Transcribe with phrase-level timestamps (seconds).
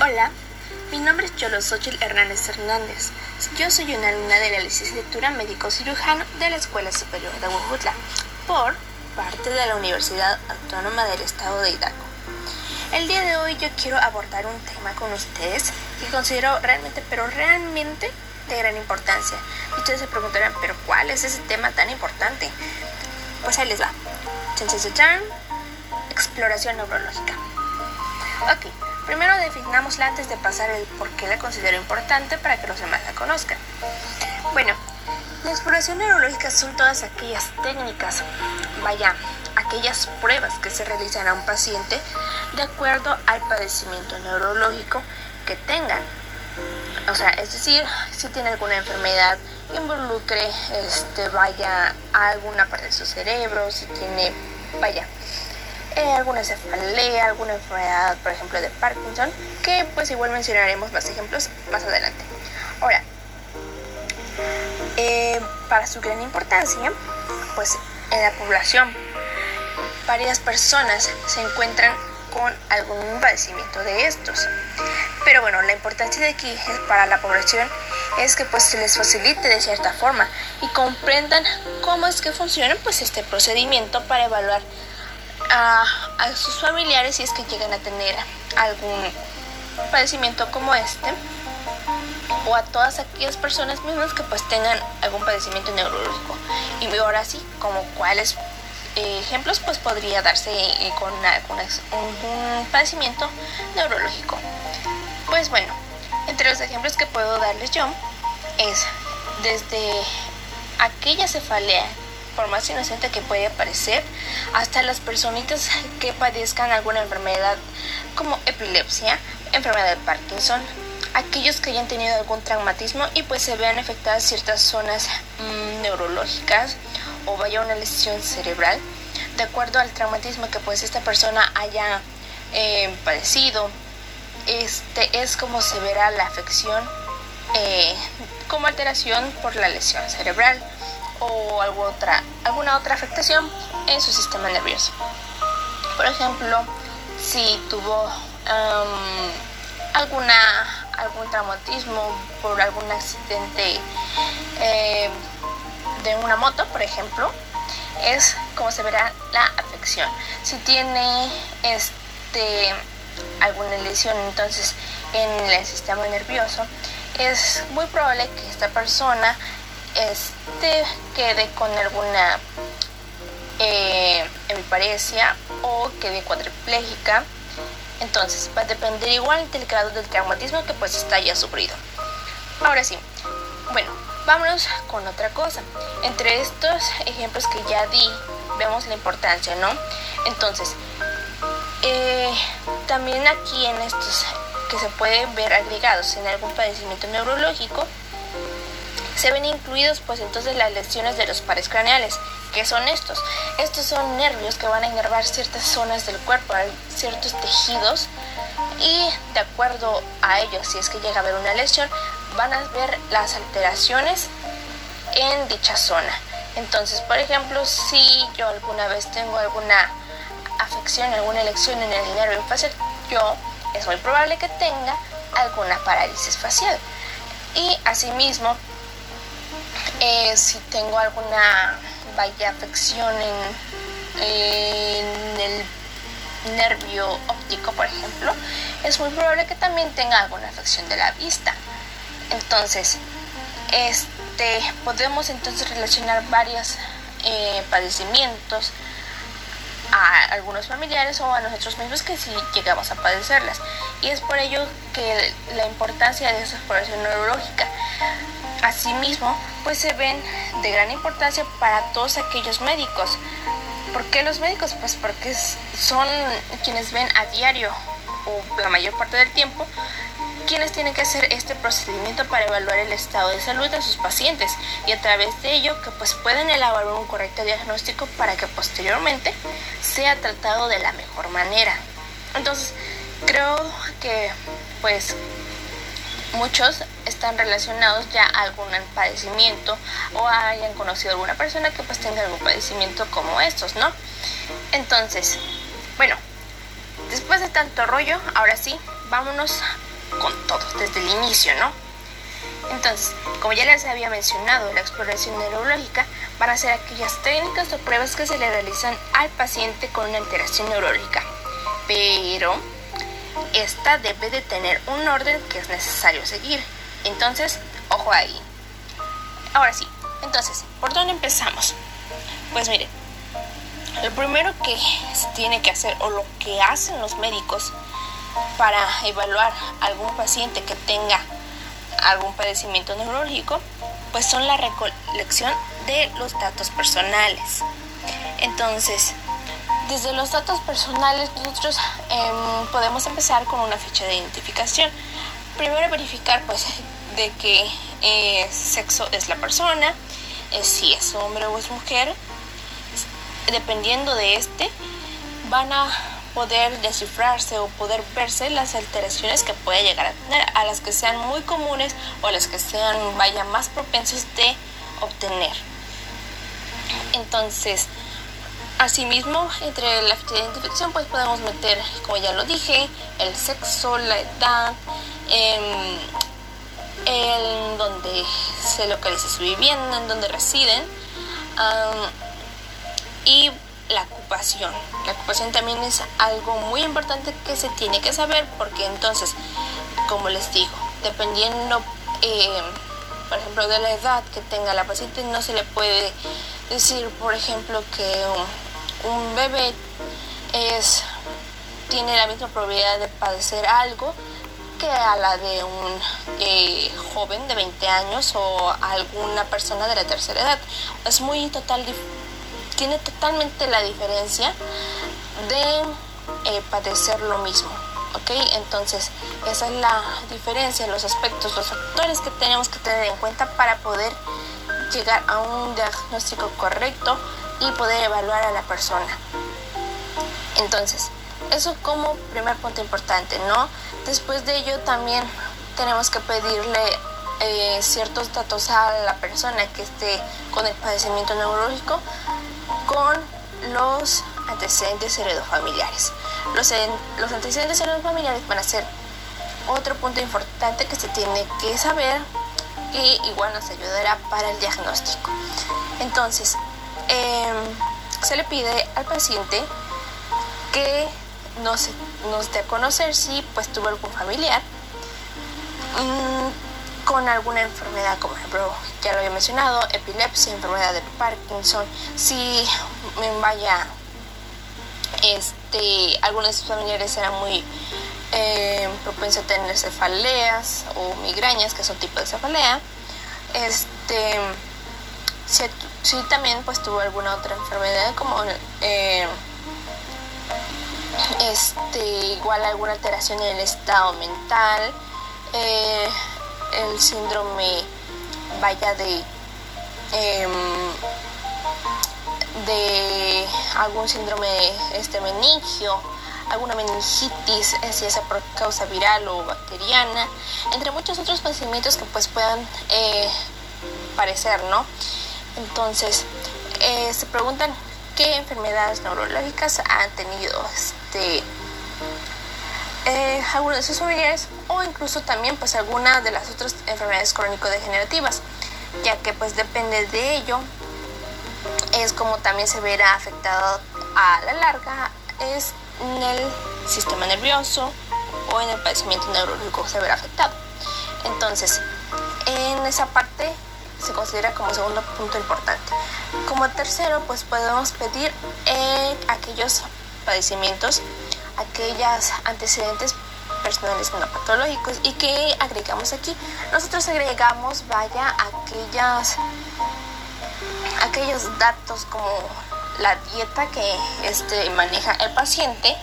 [0.00, 0.30] Hola,
[0.90, 3.10] mi nombre es Cholo Xochitl Hernández Hernández.
[3.56, 7.92] Yo soy una alumna de la licenciatura médico cirujano de la Escuela Superior de Huejutla,
[8.48, 8.74] por
[9.14, 12.04] parte de la Universidad Autónoma del Estado de Hidalgo.
[12.92, 17.26] El día de hoy yo quiero abordar un tema con ustedes que considero realmente, pero
[17.28, 18.10] realmente
[18.48, 19.38] de gran importancia.
[19.78, 22.50] Ustedes se preguntarán, pero ¿cuál es ese tema tan importante?
[23.42, 23.90] Pues ahí les va.
[26.10, 27.34] Exploración neurológica.
[28.52, 28.66] Ok,
[29.04, 33.00] primero definámosla antes de pasar el por qué la considero importante para que los demás
[33.04, 33.58] la conozcan.
[34.52, 34.74] Bueno,
[35.42, 38.22] la exploración neurológica son todas aquellas técnicas,
[38.82, 39.16] vaya,
[39.56, 42.00] aquellas pruebas que se realizan a un paciente
[42.54, 45.02] de acuerdo al padecimiento neurológico
[45.46, 46.02] que tengan.
[47.08, 47.84] O sea, es decir,
[48.16, 49.38] si tiene alguna enfermedad
[49.74, 50.48] involucre,
[50.86, 54.32] este, vaya a alguna parte de su cerebro, si tiene,
[54.80, 55.06] vaya,
[55.96, 59.30] eh, alguna cefalea, alguna enfermedad, por ejemplo, de Parkinson,
[59.62, 62.24] que pues igual mencionaremos más ejemplos más adelante.
[62.80, 63.02] Ahora,
[64.96, 66.90] eh, para su gran importancia,
[67.54, 67.76] pues
[68.10, 68.94] en la población,
[70.06, 71.94] varias personas se encuentran
[72.34, 74.46] con algún padecimiento de estos.
[75.24, 76.54] Pero bueno, la importancia de aquí
[76.86, 77.66] para la población
[78.18, 80.28] es que pues se les facilite de cierta forma
[80.60, 81.42] y comprendan
[81.80, 84.60] cómo es que funciona pues este procedimiento para evaluar
[85.50, 85.84] a,
[86.34, 88.14] sus familiares si es que llegan a tener
[88.56, 89.12] algún
[89.90, 91.12] padecimiento como este
[92.46, 96.36] o a todas aquellas personas mismas que pues tengan algún padecimiento neurológico
[96.80, 98.36] y ahora sí como cuáles
[98.96, 103.28] ejemplos pues podría darse eh, con un padecimiento
[103.74, 104.38] neurológico.
[105.26, 105.74] Pues bueno
[106.28, 107.86] entre los ejemplos que puedo darles yo
[108.58, 108.86] es
[109.42, 109.90] desde
[110.78, 111.84] aquella cefalea
[112.36, 114.02] por más inocente que puede parecer,
[114.54, 115.68] hasta las personitas
[116.00, 117.56] que padezcan alguna enfermedad
[118.16, 119.18] como epilepsia,
[119.52, 120.60] enfermedad de Parkinson,
[121.14, 126.76] aquellos que hayan tenido algún traumatismo y pues se vean afectadas ciertas zonas mm, neurológicas
[127.26, 128.78] o vaya una lesión cerebral,
[129.36, 132.00] de acuerdo al traumatismo que pues esta persona haya
[132.52, 133.70] eh, padecido,
[134.46, 136.82] este es como se verá la afección
[137.54, 137.94] eh,
[138.48, 140.60] como alteración por la lesión cerebral
[141.20, 143.48] o alguna otra, alguna otra afectación
[143.86, 144.92] en su sistema nervioso.
[145.96, 146.64] Por ejemplo,
[147.22, 148.10] si tuvo
[149.94, 153.80] alguna, algún traumatismo por algún accidente
[154.60, 155.08] eh,
[156.04, 157.30] de una moto, por ejemplo,
[158.04, 160.08] es como se verá la afección.
[160.42, 161.30] Si tiene
[161.62, 162.72] este
[163.40, 164.74] alguna lesión entonces
[165.12, 166.64] en el sistema nervioso,
[167.18, 169.36] es muy probable que esta persona
[169.94, 170.84] este,
[171.14, 172.38] quede con alguna
[173.60, 177.24] eh, hemiparesia o quede cuadriplégica.
[178.00, 181.74] Entonces, va a depender igual del grado del traumatismo que pues está ya sufrido.
[182.60, 182.98] Ahora sí,
[183.72, 183.90] bueno,
[184.26, 185.60] vámonos con otra cosa.
[186.02, 188.10] Entre estos ejemplos que ya di,
[188.58, 189.68] vemos la importancia, ¿no?
[190.26, 190.74] Entonces,
[191.82, 192.32] eh,
[192.86, 194.24] también aquí en estos
[194.70, 197.86] que se pueden ver agregados en algún padecimiento neurológico,
[199.16, 202.18] se ven incluidos pues entonces las lesiones de los pares craneales.
[202.52, 203.18] que son estos?
[203.58, 206.54] Estos son nervios que van a inervar ciertas zonas del cuerpo,
[206.94, 208.06] ciertos tejidos
[208.78, 211.88] y de acuerdo a ellos, si es que llega a haber una lesión,
[212.36, 214.28] van a ver las alteraciones
[215.14, 216.12] en dicha zona.
[216.56, 219.90] Entonces, por ejemplo, si yo alguna vez tengo alguna
[220.60, 222.72] afección, alguna lesión en el nervio facial,
[223.10, 223.36] yo
[223.74, 224.96] es muy probable que tenga
[225.36, 226.78] alguna parálisis facial.
[227.54, 228.56] Y asimismo,
[230.00, 231.78] eh, si tengo alguna
[232.16, 233.74] vaya afección en,
[235.40, 235.64] el
[236.56, 238.32] nervio óptico, por ejemplo,
[238.84, 241.54] es muy probable que también tenga alguna afección de la vista.
[242.30, 242.98] Entonces,
[243.72, 246.76] este, podemos entonces relacionar varios
[247.24, 248.72] eh, padecimientos
[249.92, 253.60] a algunos familiares o a nosotros mismos que si llegamos a padecerlas.
[254.02, 257.68] Y es por ello que la importancia de esa exploración neurológica.
[258.62, 260.20] Asimismo, pues se ven
[260.62, 263.18] de gran importancia para todos aquellos médicos.
[263.92, 264.74] ¿Por qué los médicos?
[264.80, 266.08] Pues porque son
[266.64, 267.70] quienes ven a diario
[268.26, 269.66] o la mayor parte del tiempo
[270.46, 274.52] quienes tienen que hacer este procedimiento para evaluar el estado de salud de sus pacientes
[274.86, 279.32] y a través de ello que pues pueden elaborar un correcto diagnóstico para que posteriormente
[279.82, 281.76] sea tratado de la mejor manera.
[282.34, 282.74] Entonces,
[283.26, 283.56] creo
[284.00, 284.30] que
[284.80, 285.14] pues
[286.34, 289.76] muchos están relacionados ya a algún padecimiento
[290.14, 293.90] o hayan conocido a alguna persona que pues tenga algún padecimiento como estos, ¿no?
[294.72, 295.38] Entonces,
[295.96, 296.16] bueno,
[297.10, 298.76] después de tanto rollo, ahora sí,
[299.08, 299.62] vámonos
[300.18, 301.72] con todo, desde el inicio, ¿no?
[302.70, 306.06] Entonces, como ya les había mencionado, la exploración neurológica
[306.38, 310.18] van a ser aquellas técnicas o pruebas que se le realizan al paciente con una
[310.18, 311.22] alteración neurológica.
[311.86, 312.56] Pero
[313.52, 316.62] esta debe de tener un orden que es necesario seguir.
[317.04, 317.58] Entonces,
[317.90, 318.40] ojo ahí.
[319.52, 319.86] Ahora sí,
[320.22, 321.74] entonces, ¿por dónde empezamos?
[322.52, 322.88] Pues miren,
[324.02, 324.76] lo primero que
[325.14, 327.72] se tiene que hacer o lo que hacen los médicos
[328.56, 331.20] para evaluar algún paciente que tenga
[332.02, 333.60] algún padecimiento neurológico,
[334.12, 335.52] pues son la recolección
[335.86, 337.62] de los datos personales.
[338.38, 339.14] Entonces,
[339.88, 341.78] desde los datos personales nosotros
[342.10, 344.90] em, podemos empezar con una fecha de identificación.
[345.56, 346.64] Primero verificar pues
[347.16, 347.70] de qué
[348.02, 349.94] eh, sexo es la persona,
[350.62, 352.14] si es hombre o es mujer.
[353.50, 354.70] Dependiendo de este,
[355.50, 360.64] van a poder descifrarse o poder verse las alteraciones que puede llegar a tener, a
[360.64, 364.54] las que sean muy comunes o a las que sean, vaya, más propensos de
[365.00, 365.56] obtener.
[367.12, 367.86] Entonces,
[368.78, 372.88] asimismo, entre la identificación, pues podemos meter, como ya lo dije,
[373.20, 374.72] el sexo, la edad,
[375.30, 375.98] en,
[377.06, 378.24] en donde
[378.60, 380.84] se localiza su vivienda, en donde residen,
[383.24, 383.50] y
[383.88, 384.72] la ocupación.
[385.06, 389.34] La ocupación también es algo muy importante que se tiene que saber porque entonces,
[390.08, 390.72] como les digo,
[391.02, 391.82] dependiendo,
[392.22, 392.62] eh,
[393.28, 396.12] por ejemplo, de la edad que tenga la paciente, no se le puede
[396.70, 398.26] decir, por ejemplo, que
[399.08, 399.74] un, bebé
[400.52, 401.02] es,
[401.88, 404.14] tiene la misma probabilidad de padecer algo
[404.78, 406.00] que a la de un
[406.40, 410.58] eh, joven de 20 años o alguna persona de la tercera edad.
[411.04, 411.84] Es muy total
[412.76, 414.52] tiene totalmente la diferencia
[415.48, 415.82] de
[416.50, 417.70] eh, padecer lo mismo.
[418.14, 418.30] ¿ok?
[418.52, 419.10] Entonces,
[419.46, 423.76] esa es la diferencia, los aspectos, los factores que tenemos que tener en cuenta para
[423.78, 424.12] poder
[424.92, 427.18] llegar a un diagnóstico correcto
[427.60, 429.18] y poder evaluar a la persona.
[430.56, 431.08] Entonces,
[431.50, 433.68] eso como primer punto importante, ¿no?
[434.06, 435.24] Después de ello también
[435.76, 436.98] tenemos que pedirle
[437.40, 440.20] eh, ciertos datos a la persona que esté
[440.52, 441.98] con el padecimiento neurológico
[442.94, 443.16] con
[443.72, 446.12] los antecedentes heredofamiliares.
[446.54, 446.72] Los,
[447.18, 448.84] los antecedentes heredofamiliares van a ser
[449.68, 452.20] otro punto importante que se tiene que saber
[452.92, 455.30] y igual nos ayudará para el diagnóstico.
[455.98, 456.56] Entonces,
[457.08, 457.56] em,
[458.22, 459.60] se le pide al paciente
[460.72, 461.08] que
[461.62, 461.88] nos,
[462.30, 464.62] nos dé a conocer si pues tuvo algún familiar
[465.98, 466.63] mm,
[467.04, 468.72] con alguna enfermedad, como ejemplo
[469.02, 471.84] ya lo había mencionado, epilepsia, enfermedad de Parkinson,
[472.16, 472.66] si
[473.40, 473.86] vaya,
[475.22, 477.64] este, algunos de sus familiares eran muy
[478.32, 482.80] eh, propensos a tener cefaleas o migrañas, que son tipo de cefalea,
[483.54, 484.38] este,
[486.02, 488.42] si, también pues tuvo alguna otra enfermedad como
[488.80, 489.26] eh,
[491.40, 494.92] este, igual alguna alteración en el estado mental,
[495.52, 496.08] eh,
[496.74, 497.82] el síndrome
[498.60, 499.22] vaya de
[500.12, 500.52] em,
[502.66, 504.48] de algún síndrome
[504.94, 505.98] este meningio
[506.50, 510.28] alguna meningitis si es por causa viral o bacteriana
[510.72, 513.30] entre muchos otros padecimientos que pues puedan eh,
[514.16, 514.84] parecer no
[515.56, 516.24] entonces
[516.80, 517.74] eh, se preguntan
[518.16, 521.42] qué enfermedades neurológicas han tenido este
[523.06, 528.40] eh, algunos de sus familiares o incluso también pues alguna de las otras enfermedades crónico-degenerativas,
[529.04, 530.58] ya que pues depende de ello
[531.94, 533.80] es como también se verá afectado
[534.16, 535.10] a la larga
[535.54, 536.52] es en el
[536.88, 537.90] sistema nervioso
[538.52, 540.52] o en el padecimiento neurológico se verá afectado.
[541.24, 541.80] Entonces,
[542.46, 543.50] en esa parte
[544.04, 545.92] se considera como segundo punto importante.
[546.48, 548.32] Como tercero, pues podemos pedir
[548.66, 549.82] eh, aquellos
[550.24, 551.00] padecimientos
[551.56, 553.14] aquellas antecedentes
[553.62, 556.36] personales no patológicos y que agregamos aquí.
[556.72, 559.36] Nosotros agregamos vaya aquellas
[561.02, 562.28] aquellos datos como
[562.98, 565.96] la dieta que este maneja el paciente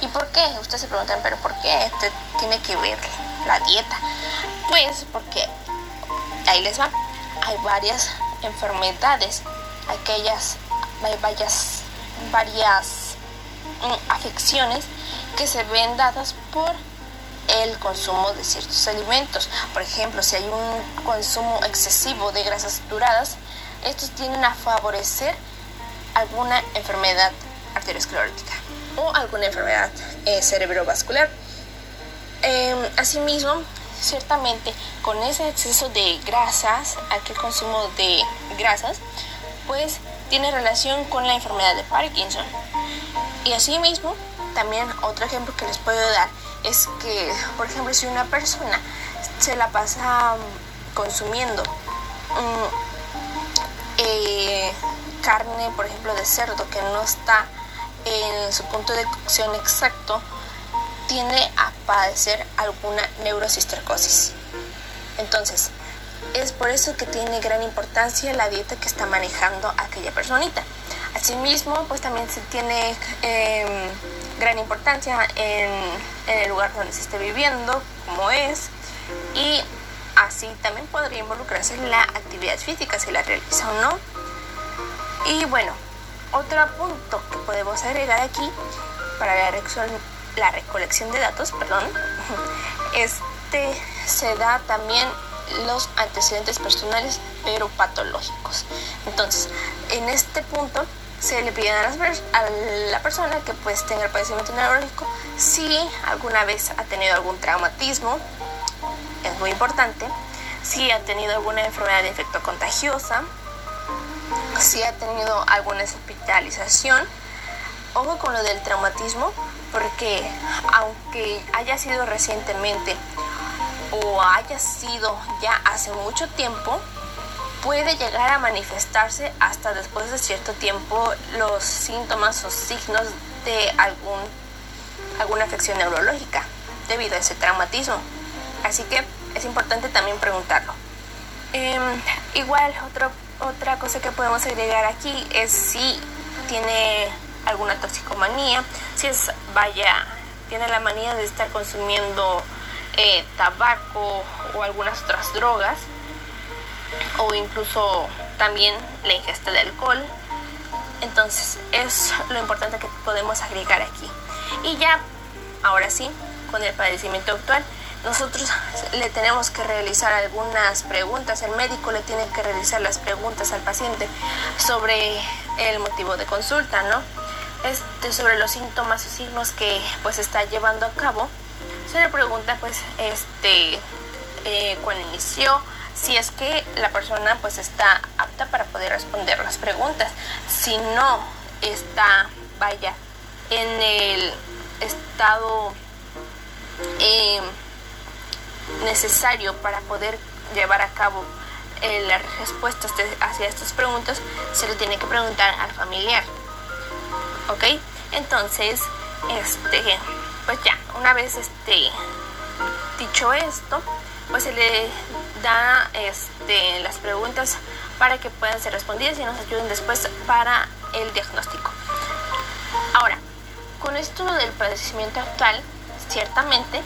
[0.00, 2.98] y por qué ustedes se preguntan pero por qué este tiene que ver
[3.46, 3.98] la dieta
[4.68, 5.44] pues porque
[6.46, 6.90] ahí les va.
[7.46, 8.10] Hay varias
[8.42, 9.42] enfermedades
[9.88, 10.56] aquellas
[11.02, 11.82] hay varias
[12.30, 12.99] varias
[14.08, 14.84] afecciones
[15.36, 16.72] que se ven dadas por
[17.62, 19.48] el consumo de ciertos alimentos.
[19.72, 23.36] Por ejemplo, si hay un consumo excesivo de grasas saturadas,
[23.84, 25.34] estos tienden a favorecer
[26.14, 27.32] alguna enfermedad
[27.74, 28.52] arteriosclerótica
[28.96, 29.90] o alguna enfermedad
[30.26, 31.30] eh, cerebrovascular.
[32.42, 33.62] Em, asimismo,
[34.00, 34.72] ciertamente
[35.02, 38.22] con ese exceso de grasas, aquel consumo de
[38.58, 38.98] grasas,
[39.66, 39.98] pues
[40.30, 42.44] tiene relación con la enfermedad de Parkinson.
[43.44, 44.14] Y asimismo,
[44.54, 46.28] también otro ejemplo que les puedo dar
[46.64, 48.78] es que, por ejemplo, si una persona
[49.38, 50.36] se la pasa
[50.94, 52.90] consumiendo mm,
[53.98, 54.72] eh,
[55.22, 57.46] carne, por ejemplo, de cerdo que no está
[58.04, 60.20] en su punto de cocción exacto,
[61.08, 64.32] tiende a padecer alguna neurocistercosis.
[65.18, 65.70] Entonces,
[66.34, 70.62] es por eso que tiene gran importancia la dieta que está manejando aquella personita.
[71.14, 73.68] Asimismo, pues también se tiene em,
[74.38, 75.70] gran importancia en,
[76.28, 78.68] el lugar donde se esté viviendo, como es,
[79.34, 79.60] y
[80.16, 83.98] así también podría involucrarse en la actividad física si la realiza o no.
[85.26, 85.72] Y bueno,
[86.32, 88.48] otro punto que podemos agregar aquí
[89.18, 89.60] para la,
[90.36, 91.84] la recolección de datos, perdón,
[92.94, 95.08] este se da también
[95.66, 98.64] los antecedentes personales pero patológicos.
[99.06, 99.48] Entonces,
[99.90, 100.84] en este punto
[101.20, 101.90] se le pide a,
[102.90, 108.18] la persona que pues tenga el padecimiento neurológico si alguna vez ha tenido algún traumatismo,
[109.24, 110.06] es muy importante,
[110.62, 113.22] si ha tenido alguna enfermedad de efecto contagiosa,
[114.58, 117.02] si ha tenido alguna hospitalización,
[117.94, 119.32] ojo con lo del traumatismo,
[119.72, 120.30] porque
[120.72, 122.96] aunque haya sido recientemente
[123.92, 126.80] o haya sido ya hace mucho tiempo,
[127.62, 133.02] puede llegar a manifestarse hasta después de cierto tiempo los síntomas o signos
[133.44, 134.20] de algún,
[135.20, 136.44] alguna afección neurológica
[136.88, 137.96] debido a ese traumatismo.
[138.64, 140.74] Así que es importante también preguntarlo.
[141.52, 141.82] Em,
[142.34, 142.72] igual,
[143.40, 146.00] otra cosa que podemos agregar aquí es si
[146.48, 147.08] tiene
[147.46, 148.62] alguna toxicomanía,
[148.96, 150.06] si es, vaya,
[150.48, 152.42] tiene la manía de estar consumiendo
[152.96, 154.24] eh, tabaco
[154.54, 155.78] o algunas otras drogas,
[157.18, 158.06] o incluso
[158.38, 160.02] también la ingesta de alcohol.
[161.02, 164.10] Entonces es lo importante que podemos agregar aquí.
[164.64, 165.00] Y ya,
[165.62, 166.10] ahora sí,
[166.50, 167.64] con el padecimiento actual,
[168.04, 168.48] nosotros
[168.92, 173.60] le tenemos que realizar algunas preguntas, el médico le tiene que realizar las preguntas al
[173.60, 174.08] paciente
[174.58, 175.20] sobre
[175.58, 177.02] el motivo de consulta, ¿no?
[177.68, 181.28] Este, sobre los síntomas o signos que pues está llevando a cabo.
[181.92, 183.78] Se le pregunta pues este
[184.46, 185.60] eh, cuándo inició,
[186.00, 190.10] si es que la persona pues está apta para poder responder las preguntas.
[190.48, 191.20] Si no
[191.60, 192.28] está,
[192.58, 192.94] vaya,
[193.50, 194.34] en el
[194.80, 195.72] estado
[196.98, 197.44] em,
[198.84, 200.18] necesario para poder
[200.54, 201.24] llevar a cabo
[201.82, 204.20] eh, las respuestas hacia estas preguntas,
[204.52, 206.24] se le tiene que preguntar al familiar.
[207.48, 207.64] ¿Ok?
[208.12, 208.80] Entonces,
[209.30, 209.98] este,
[210.46, 211.90] pues ya, una vez este,
[212.98, 213.82] dicho esto,
[214.30, 214.88] pues se le
[215.42, 217.56] da este, las preguntas
[217.98, 221.70] para que puedan ser respondidas y nos ayuden después para el diagnóstico.
[222.94, 223.18] Ahora,
[223.80, 225.60] con esto del padecimiento actual,
[226.08, 226.80] ciertamente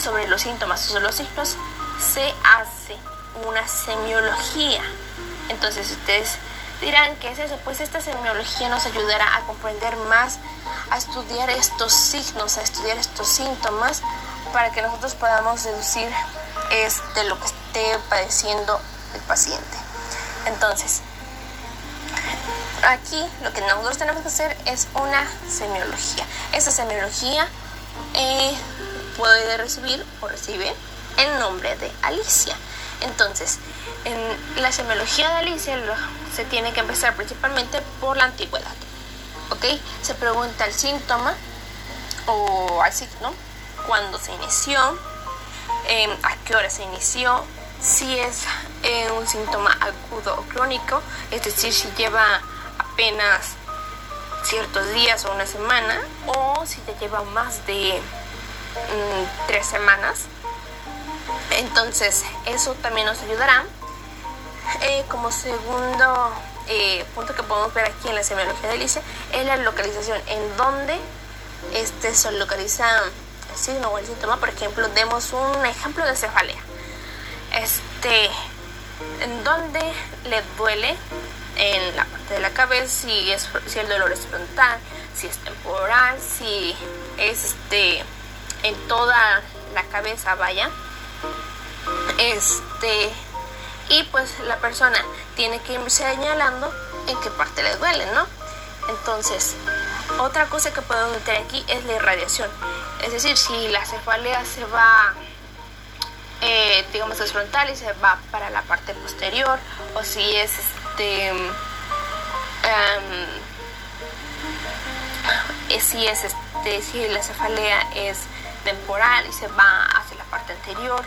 [0.00, 1.56] sobre los síntomas o los signos
[2.00, 2.96] se hace
[3.46, 4.82] una semiología.
[5.48, 6.36] Entonces ustedes
[6.80, 7.56] dirán, ¿qué es eso?
[7.64, 10.38] Pues esta semiología nos ayudará a comprender más,
[10.90, 14.02] a estudiar estos signos, a estudiar estos síntomas,
[14.52, 16.08] para que nosotros podamos deducir
[16.70, 18.80] es de lo que esté padeciendo
[19.14, 19.76] el paciente.
[20.46, 21.00] Entonces,
[22.82, 26.24] aquí lo que nosotros tenemos que hacer es una semiología.
[26.52, 27.48] Esa semiología
[28.14, 28.54] eh,
[29.16, 30.74] puede recibir o recibe
[31.18, 32.56] el nombre de Alicia.
[33.02, 33.58] Entonces,
[34.04, 35.78] en la semiología de Alicia
[36.34, 38.74] se tiene que empezar principalmente por la antigüedad.
[39.50, 39.64] ¿Ok?
[40.02, 41.34] Se pregunta el síntoma
[42.26, 43.32] o al signo,
[43.86, 44.98] cuándo se inició,
[45.88, 47.44] Em, a qué hora se inició,
[47.80, 48.44] si es
[48.84, 52.40] eh, un síntoma agudo o crónico, es decir, si lleva
[52.78, 53.54] apenas
[54.44, 58.00] ciertos días o una semana, o si te lleva más de
[58.74, 60.20] mm, tres semanas.
[61.50, 63.64] Entonces, eso también nos ayudará.
[64.82, 66.32] Eh, como segundo
[66.68, 70.56] eh, punto que podemos ver aquí en la semiología de Alicia es la localización, en
[70.56, 70.96] donde
[71.74, 72.86] este, se localiza
[73.56, 76.60] signo o el síntoma, por ejemplo, demos un ejemplo de cefalea.
[77.52, 78.30] Este,
[79.20, 79.80] en donde
[80.24, 80.96] le duele
[81.56, 84.78] en la parte de la cabeza, si, es, si el dolor es frontal,
[85.14, 86.74] si es temporal, si
[87.18, 88.04] es este,
[88.62, 89.42] en toda
[89.74, 90.70] la cabeza, vaya.
[92.18, 93.10] Este,
[93.88, 94.98] y pues la persona
[95.36, 96.72] tiene que ir señalando
[97.06, 98.26] en qué parte le duele, ¿no?
[98.88, 99.54] Entonces,
[100.18, 102.50] otra cosa que podemos meter aquí es la irradiación.
[103.02, 105.14] Es decir, si la cefalea se va,
[106.40, 109.58] eh, digamos, es frontal y se va para la parte posterior,
[109.94, 111.28] o si es este.
[111.28, 111.50] Em,
[115.80, 118.18] si es este, si la cefalea es
[118.64, 121.04] temporal y se va hacia la parte anterior,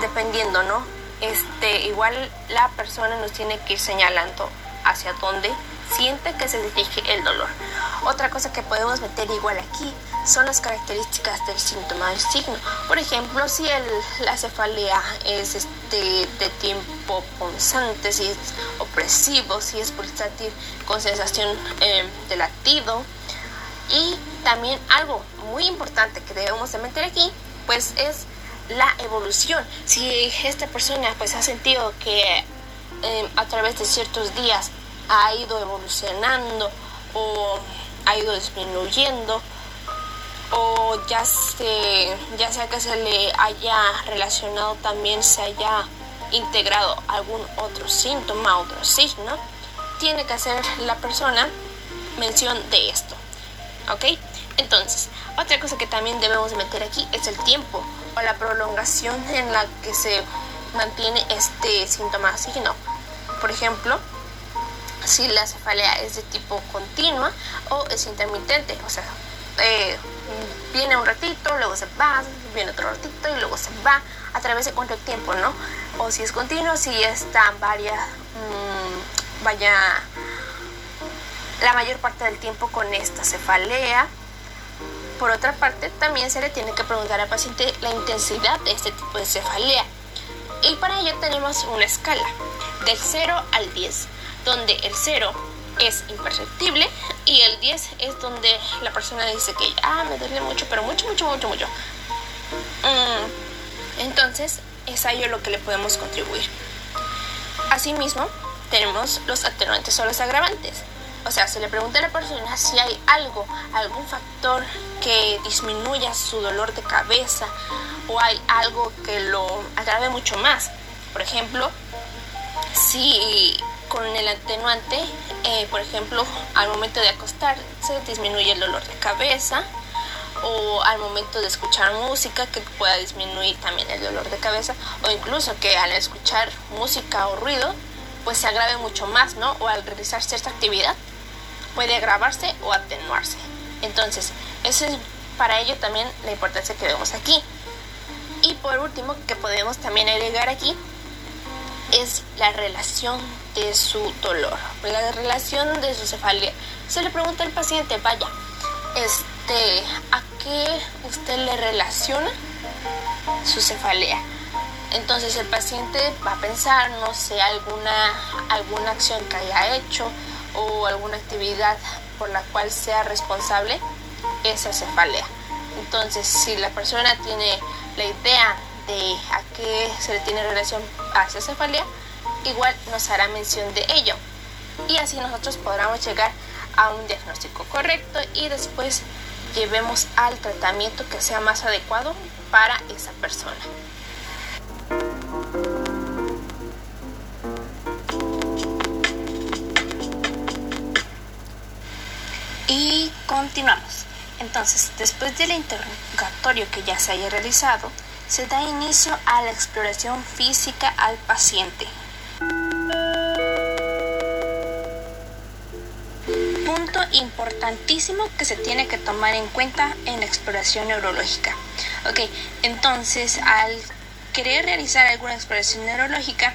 [0.00, 0.82] dependiendo, ¿no?
[1.20, 4.48] Este, igual la persona nos tiene que ir señalando
[4.84, 5.52] hacia dónde
[5.96, 7.48] siente que se dirige el dolor.
[8.04, 9.92] Otra cosa que podemos meter igual aquí
[10.24, 12.56] son las características del síntoma del signo.
[12.88, 13.64] Por ejemplo, si
[14.20, 18.36] la cefalea es este, de tiempo punzante, si es
[18.78, 20.52] opresivo, si es pulsátil
[20.86, 23.02] con sensación eh, de latido.
[23.90, 27.30] Y también algo muy importante que debemos de meter aquí,
[27.66, 28.24] pues es
[28.68, 29.64] la evolución.
[29.84, 32.44] Si esta persona pues ha sentido que
[33.02, 34.70] eh, a través de ciertos días
[35.08, 36.70] ha ido evolucionando
[37.12, 37.58] o
[38.06, 39.42] ha ido disminuyendo
[40.52, 45.86] o ya, se, ya sea que se le haya relacionado también, se haya
[46.30, 49.36] integrado algún otro síntoma, otro signo,
[49.98, 51.48] tiene que hacer la persona
[52.18, 53.14] mención de esto.
[53.92, 54.18] ¿Ok?
[54.58, 57.84] Entonces, otra cosa que también debemos meter aquí es el tiempo
[58.16, 60.22] o la prolongación en la que se
[60.74, 62.74] mantiene este síntoma signo.
[63.40, 63.98] Por ejemplo,
[65.04, 67.32] si la cefalea es de tipo continua
[67.70, 69.04] o es intermitente, o sea,
[69.58, 69.98] eh,
[70.72, 72.22] viene un ratito, luego se va,
[72.54, 74.00] viene otro ratito y luego se va
[74.32, 75.52] a través de cuánto tiempo, ¿no?
[75.98, 80.02] O si es continuo, si está varias, mm, vaya,
[81.62, 84.06] la mayor parte del tiempo con esta cefalea.
[85.18, 88.90] Por otra parte, también se le tiene que preguntar al paciente la intensidad de este
[88.90, 89.84] tipo de cefalea.
[90.62, 92.26] Y para ello tenemos una escala
[92.84, 94.08] del 0 al 10
[94.44, 95.32] donde el 0
[95.78, 96.88] es imperceptible
[97.24, 101.06] y el 10 es donde la persona dice que ah, me duele mucho, pero mucho,
[101.06, 101.66] mucho, mucho, mucho.
[102.82, 106.42] Mm, entonces, es a ello lo que le podemos contribuir.
[107.70, 108.28] Asimismo,
[108.70, 110.82] tenemos los atenuantes o los agravantes.
[111.24, 114.64] O sea, se le pregunta a la persona si hay algo, algún factor
[115.00, 117.46] que disminuya su dolor de cabeza
[118.08, 120.70] o hay algo que lo agrave mucho más.
[121.12, 121.70] Por ejemplo,
[122.74, 123.56] si
[123.92, 124.98] con el atenuante,
[125.44, 126.24] eh, por ejemplo,
[126.54, 127.60] al momento de acostarse
[128.06, 129.62] disminuye el dolor de cabeza
[130.42, 134.74] o al momento de escuchar música que pueda disminuir también el dolor de cabeza
[135.06, 137.74] o incluso que al escuchar música o ruido
[138.24, 139.52] pues se agrave mucho más, ¿no?
[139.60, 140.94] O al realizar cierta actividad
[141.74, 143.36] puede agravarse o atenuarse.
[143.82, 144.30] Entonces,
[144.64, 144.96] eso es
[145.36, 147.42] para ello también la importancia que vemos aquí.
[148.40, 150.74] Y por último, que podemos también agregar aquí
[151.92, 153.20] es la relación
[153.54, 156.52] de su dolor, la relación de su cefalea.
[156.88, 158.26] Se le pregunta al paciente, vaya,
[158.96, 162.30] este, ¿a qué usted le relaciona
[163.44, 164.20] su cefalea?
[164.92, 168.12] Entonces el paciente va a pensar, no sé, alguna,
[168.50, 170.06] alguna acción que haya hecho
[170.54, 171.76] o alguna actividad
[172.18, 173.80] por la cual sea responsable
[174.44, 175.24] esa cefalea.
[175.78, 177.58] Entonces, si la persona tiene
[177.96, 180.82] la idea de a qué se le tiene relación
[181.14, 181.84] a esa cefalea,
[182.44, 184.14] igual nos hará mención de ello.
[184.88, 186.30] Y así nosotros podremos llegar
[186.76, 189.02] a un diagnóstico correcto y después
[189.54, 192.14] llevemos al tratamiento que sea más adecuado
[192.50, 193.56] para esa persona.
[202.68, 204.06] Y continuamos.
[204.40, 207.90] Entonces, después del interrogatorio que ya se haya realizado,
[208.28, 211.86] se da inicio a la exploración física al paciente.
[216.66, 221.54] Punto importantísimo que se tiene que tomar en cuenta en la exploración neurológica.
[222.10, 222.20] Ok,
[222.62, 223.76] entonces al
[224.32, 226.54] querer realizar alguna exploración neurológica,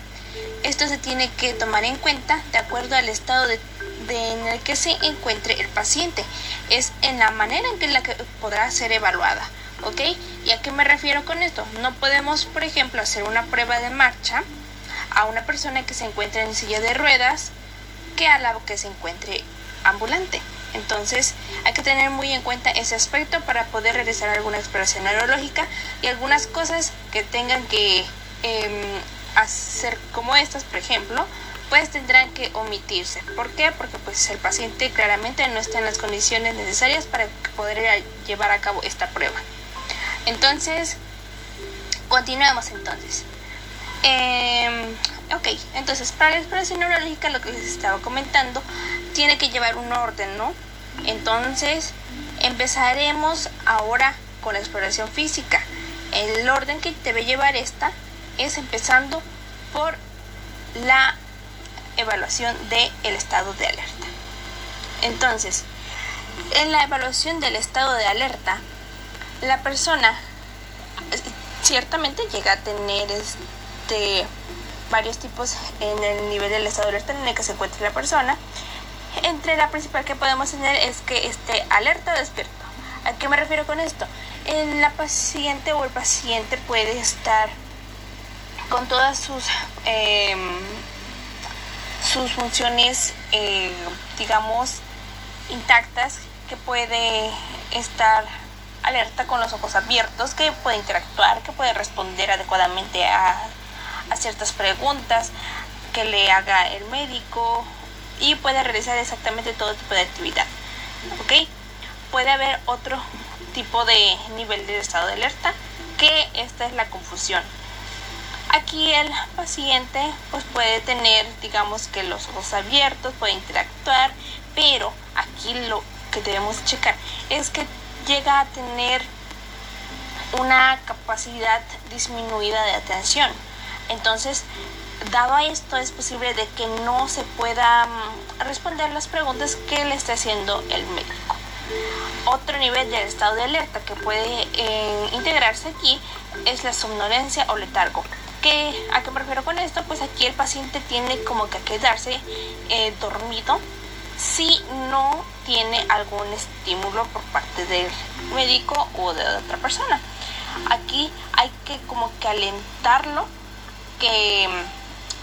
[0.63, 4.91] esto se tiene que tomar en cuenta de acuerdo al estado en el que se
[5.03, 6.23] encuentre el paciente.
[6.69, 9.47] Es en la manera en que la que podrá ser evaluada.
[9.83, 10.01] ¿ok?
[10.45, 11.65] ¿Y a qué me refiero con esto?
[11.81, 14.43] No podemos, por ejemplo, hacer una prueba de marcha
[15.11, 17.51] a una persona que se encuentre en silla de ruedas
[18.15, 19.43] que a la que se encuentre
[19.83, 20.41] ambulante.
[20.73, 21.33] Entonces
[21.65, 25.65] hay que tener muy en cuenta ese aspecto para poder realizar alguna exploración neurológica
[26.01, 28.05] y algunas cosas que tengan que
[28.43, 29.01] em,
[29.35, 31.25] hacer como estas, por ejemplo,
[31.69, 33.21] pues tendrán que omitirse.
[33.35, 33.71] ¿Por qué?
[33.71, 38.59] Porque pues el paciente claramente no está en las condiciones necesarias para poder llevar a
[38.59, 39.39] cabo esta prueba.
[40.25, 40.97] Entonces,
[42.07, 43.25] Continuamos entonces.
[44.09, 44.95] Em,
[45.35, 48.63] ok, entonces para la exploración neurológica lo que les estaba comentando
[49.13, 50.53] tiene que llevar un orden, ¿no?
[51.05, 51.91] Entonces
[52.39, 55.61] empezaremos ahora con la exploración física.
[56.13, 57.91] El orden que debe llevar esta
[58.37, 59.21] es empezando
[59.73, 59.97] por
[60.85, 61.15] la
[61.97, 64.07] evaluación del estado de alerta.
[65.01, 65.65] Entonces,
[66.55, 68.59] en la evaluación del estado de alerta,
[69.41, 70.17] la persona
[71.61, 73.11] ciertamente llega a tener
[73.87, 74.25] este,
[74.91, 77.91] varios tipos en el nivel del estado de alerta en el que se encuentra la
[77.91, 78.37] persona.
[79.23, 82.51] Entre la principal que podemos tener es que esté alerta o despierto.
[83.05, 84.05] ¿A qué me refiero con esto?
[84.45, 87.49] En la paciente o el paciente puede estar
[88.69, 89.45] con todas sus
[89.85, 90.59] em,
[92.03, 93.71] sus funciones eh,
[94.17, 94.79] digamos
[95.49, 96.19] intactas
[96.49, 97.31] que puede
[97.71, 98.25] estar
[98.83, 103.49] alerta con los ojos abiertos, que puede interactuar, que puede responder adecuadamente a,
[104.09, 105.31] a ciertas preguntas
[105.93, 107.65] que le haga el médico
[108.19, 110.45] y puede realizar exactamente todo tipo de actividad.
[111.21, 111.47] ¿Ok?
[112.11, 113.01] Puede haber otro
[113.53, 115.53] tipo de nivel de estado de alerta
[115.97, 117.43] que esta es la confusión.
[118.49, 124.11] Aquí el paciente pues puede tener digamos que los ojos abiertos, puede interactuar,
[124.55, 126.95] pero aquí lo que debemos checar
[127.29, 127.65] es que
[128.07, 129.01] llega a tener
[130.39, 133.31] una capacidad disminuida de atención.
[133.89, 134.43] Entonces,
[135.11, 139.85] dado a esto, es posible de que no se pueda mm, responder las preguntas que
[139.85, 141.35] le está haciendo el médico.
[142.25, 145.99] Otro nivel del estado de alerta que puede eh, integrarse aquí
[146.45, 148.03] es la somnolencia o letargo.
[148.41, 149.83] ¿Qué, ¿A qué me refiero con esto?
[149.83, 152.19] Pues aquí el paciente tiene como que quedarse
[152.69, 153.59] eh, dormido
[154.17, 157.87] si no tiene algún estímulo por parte del
[158.33, 159.99] médico o de otra persona.
[160.69, 163.25] Aquí hay que como que alentarlo
[163.99, 164.47] que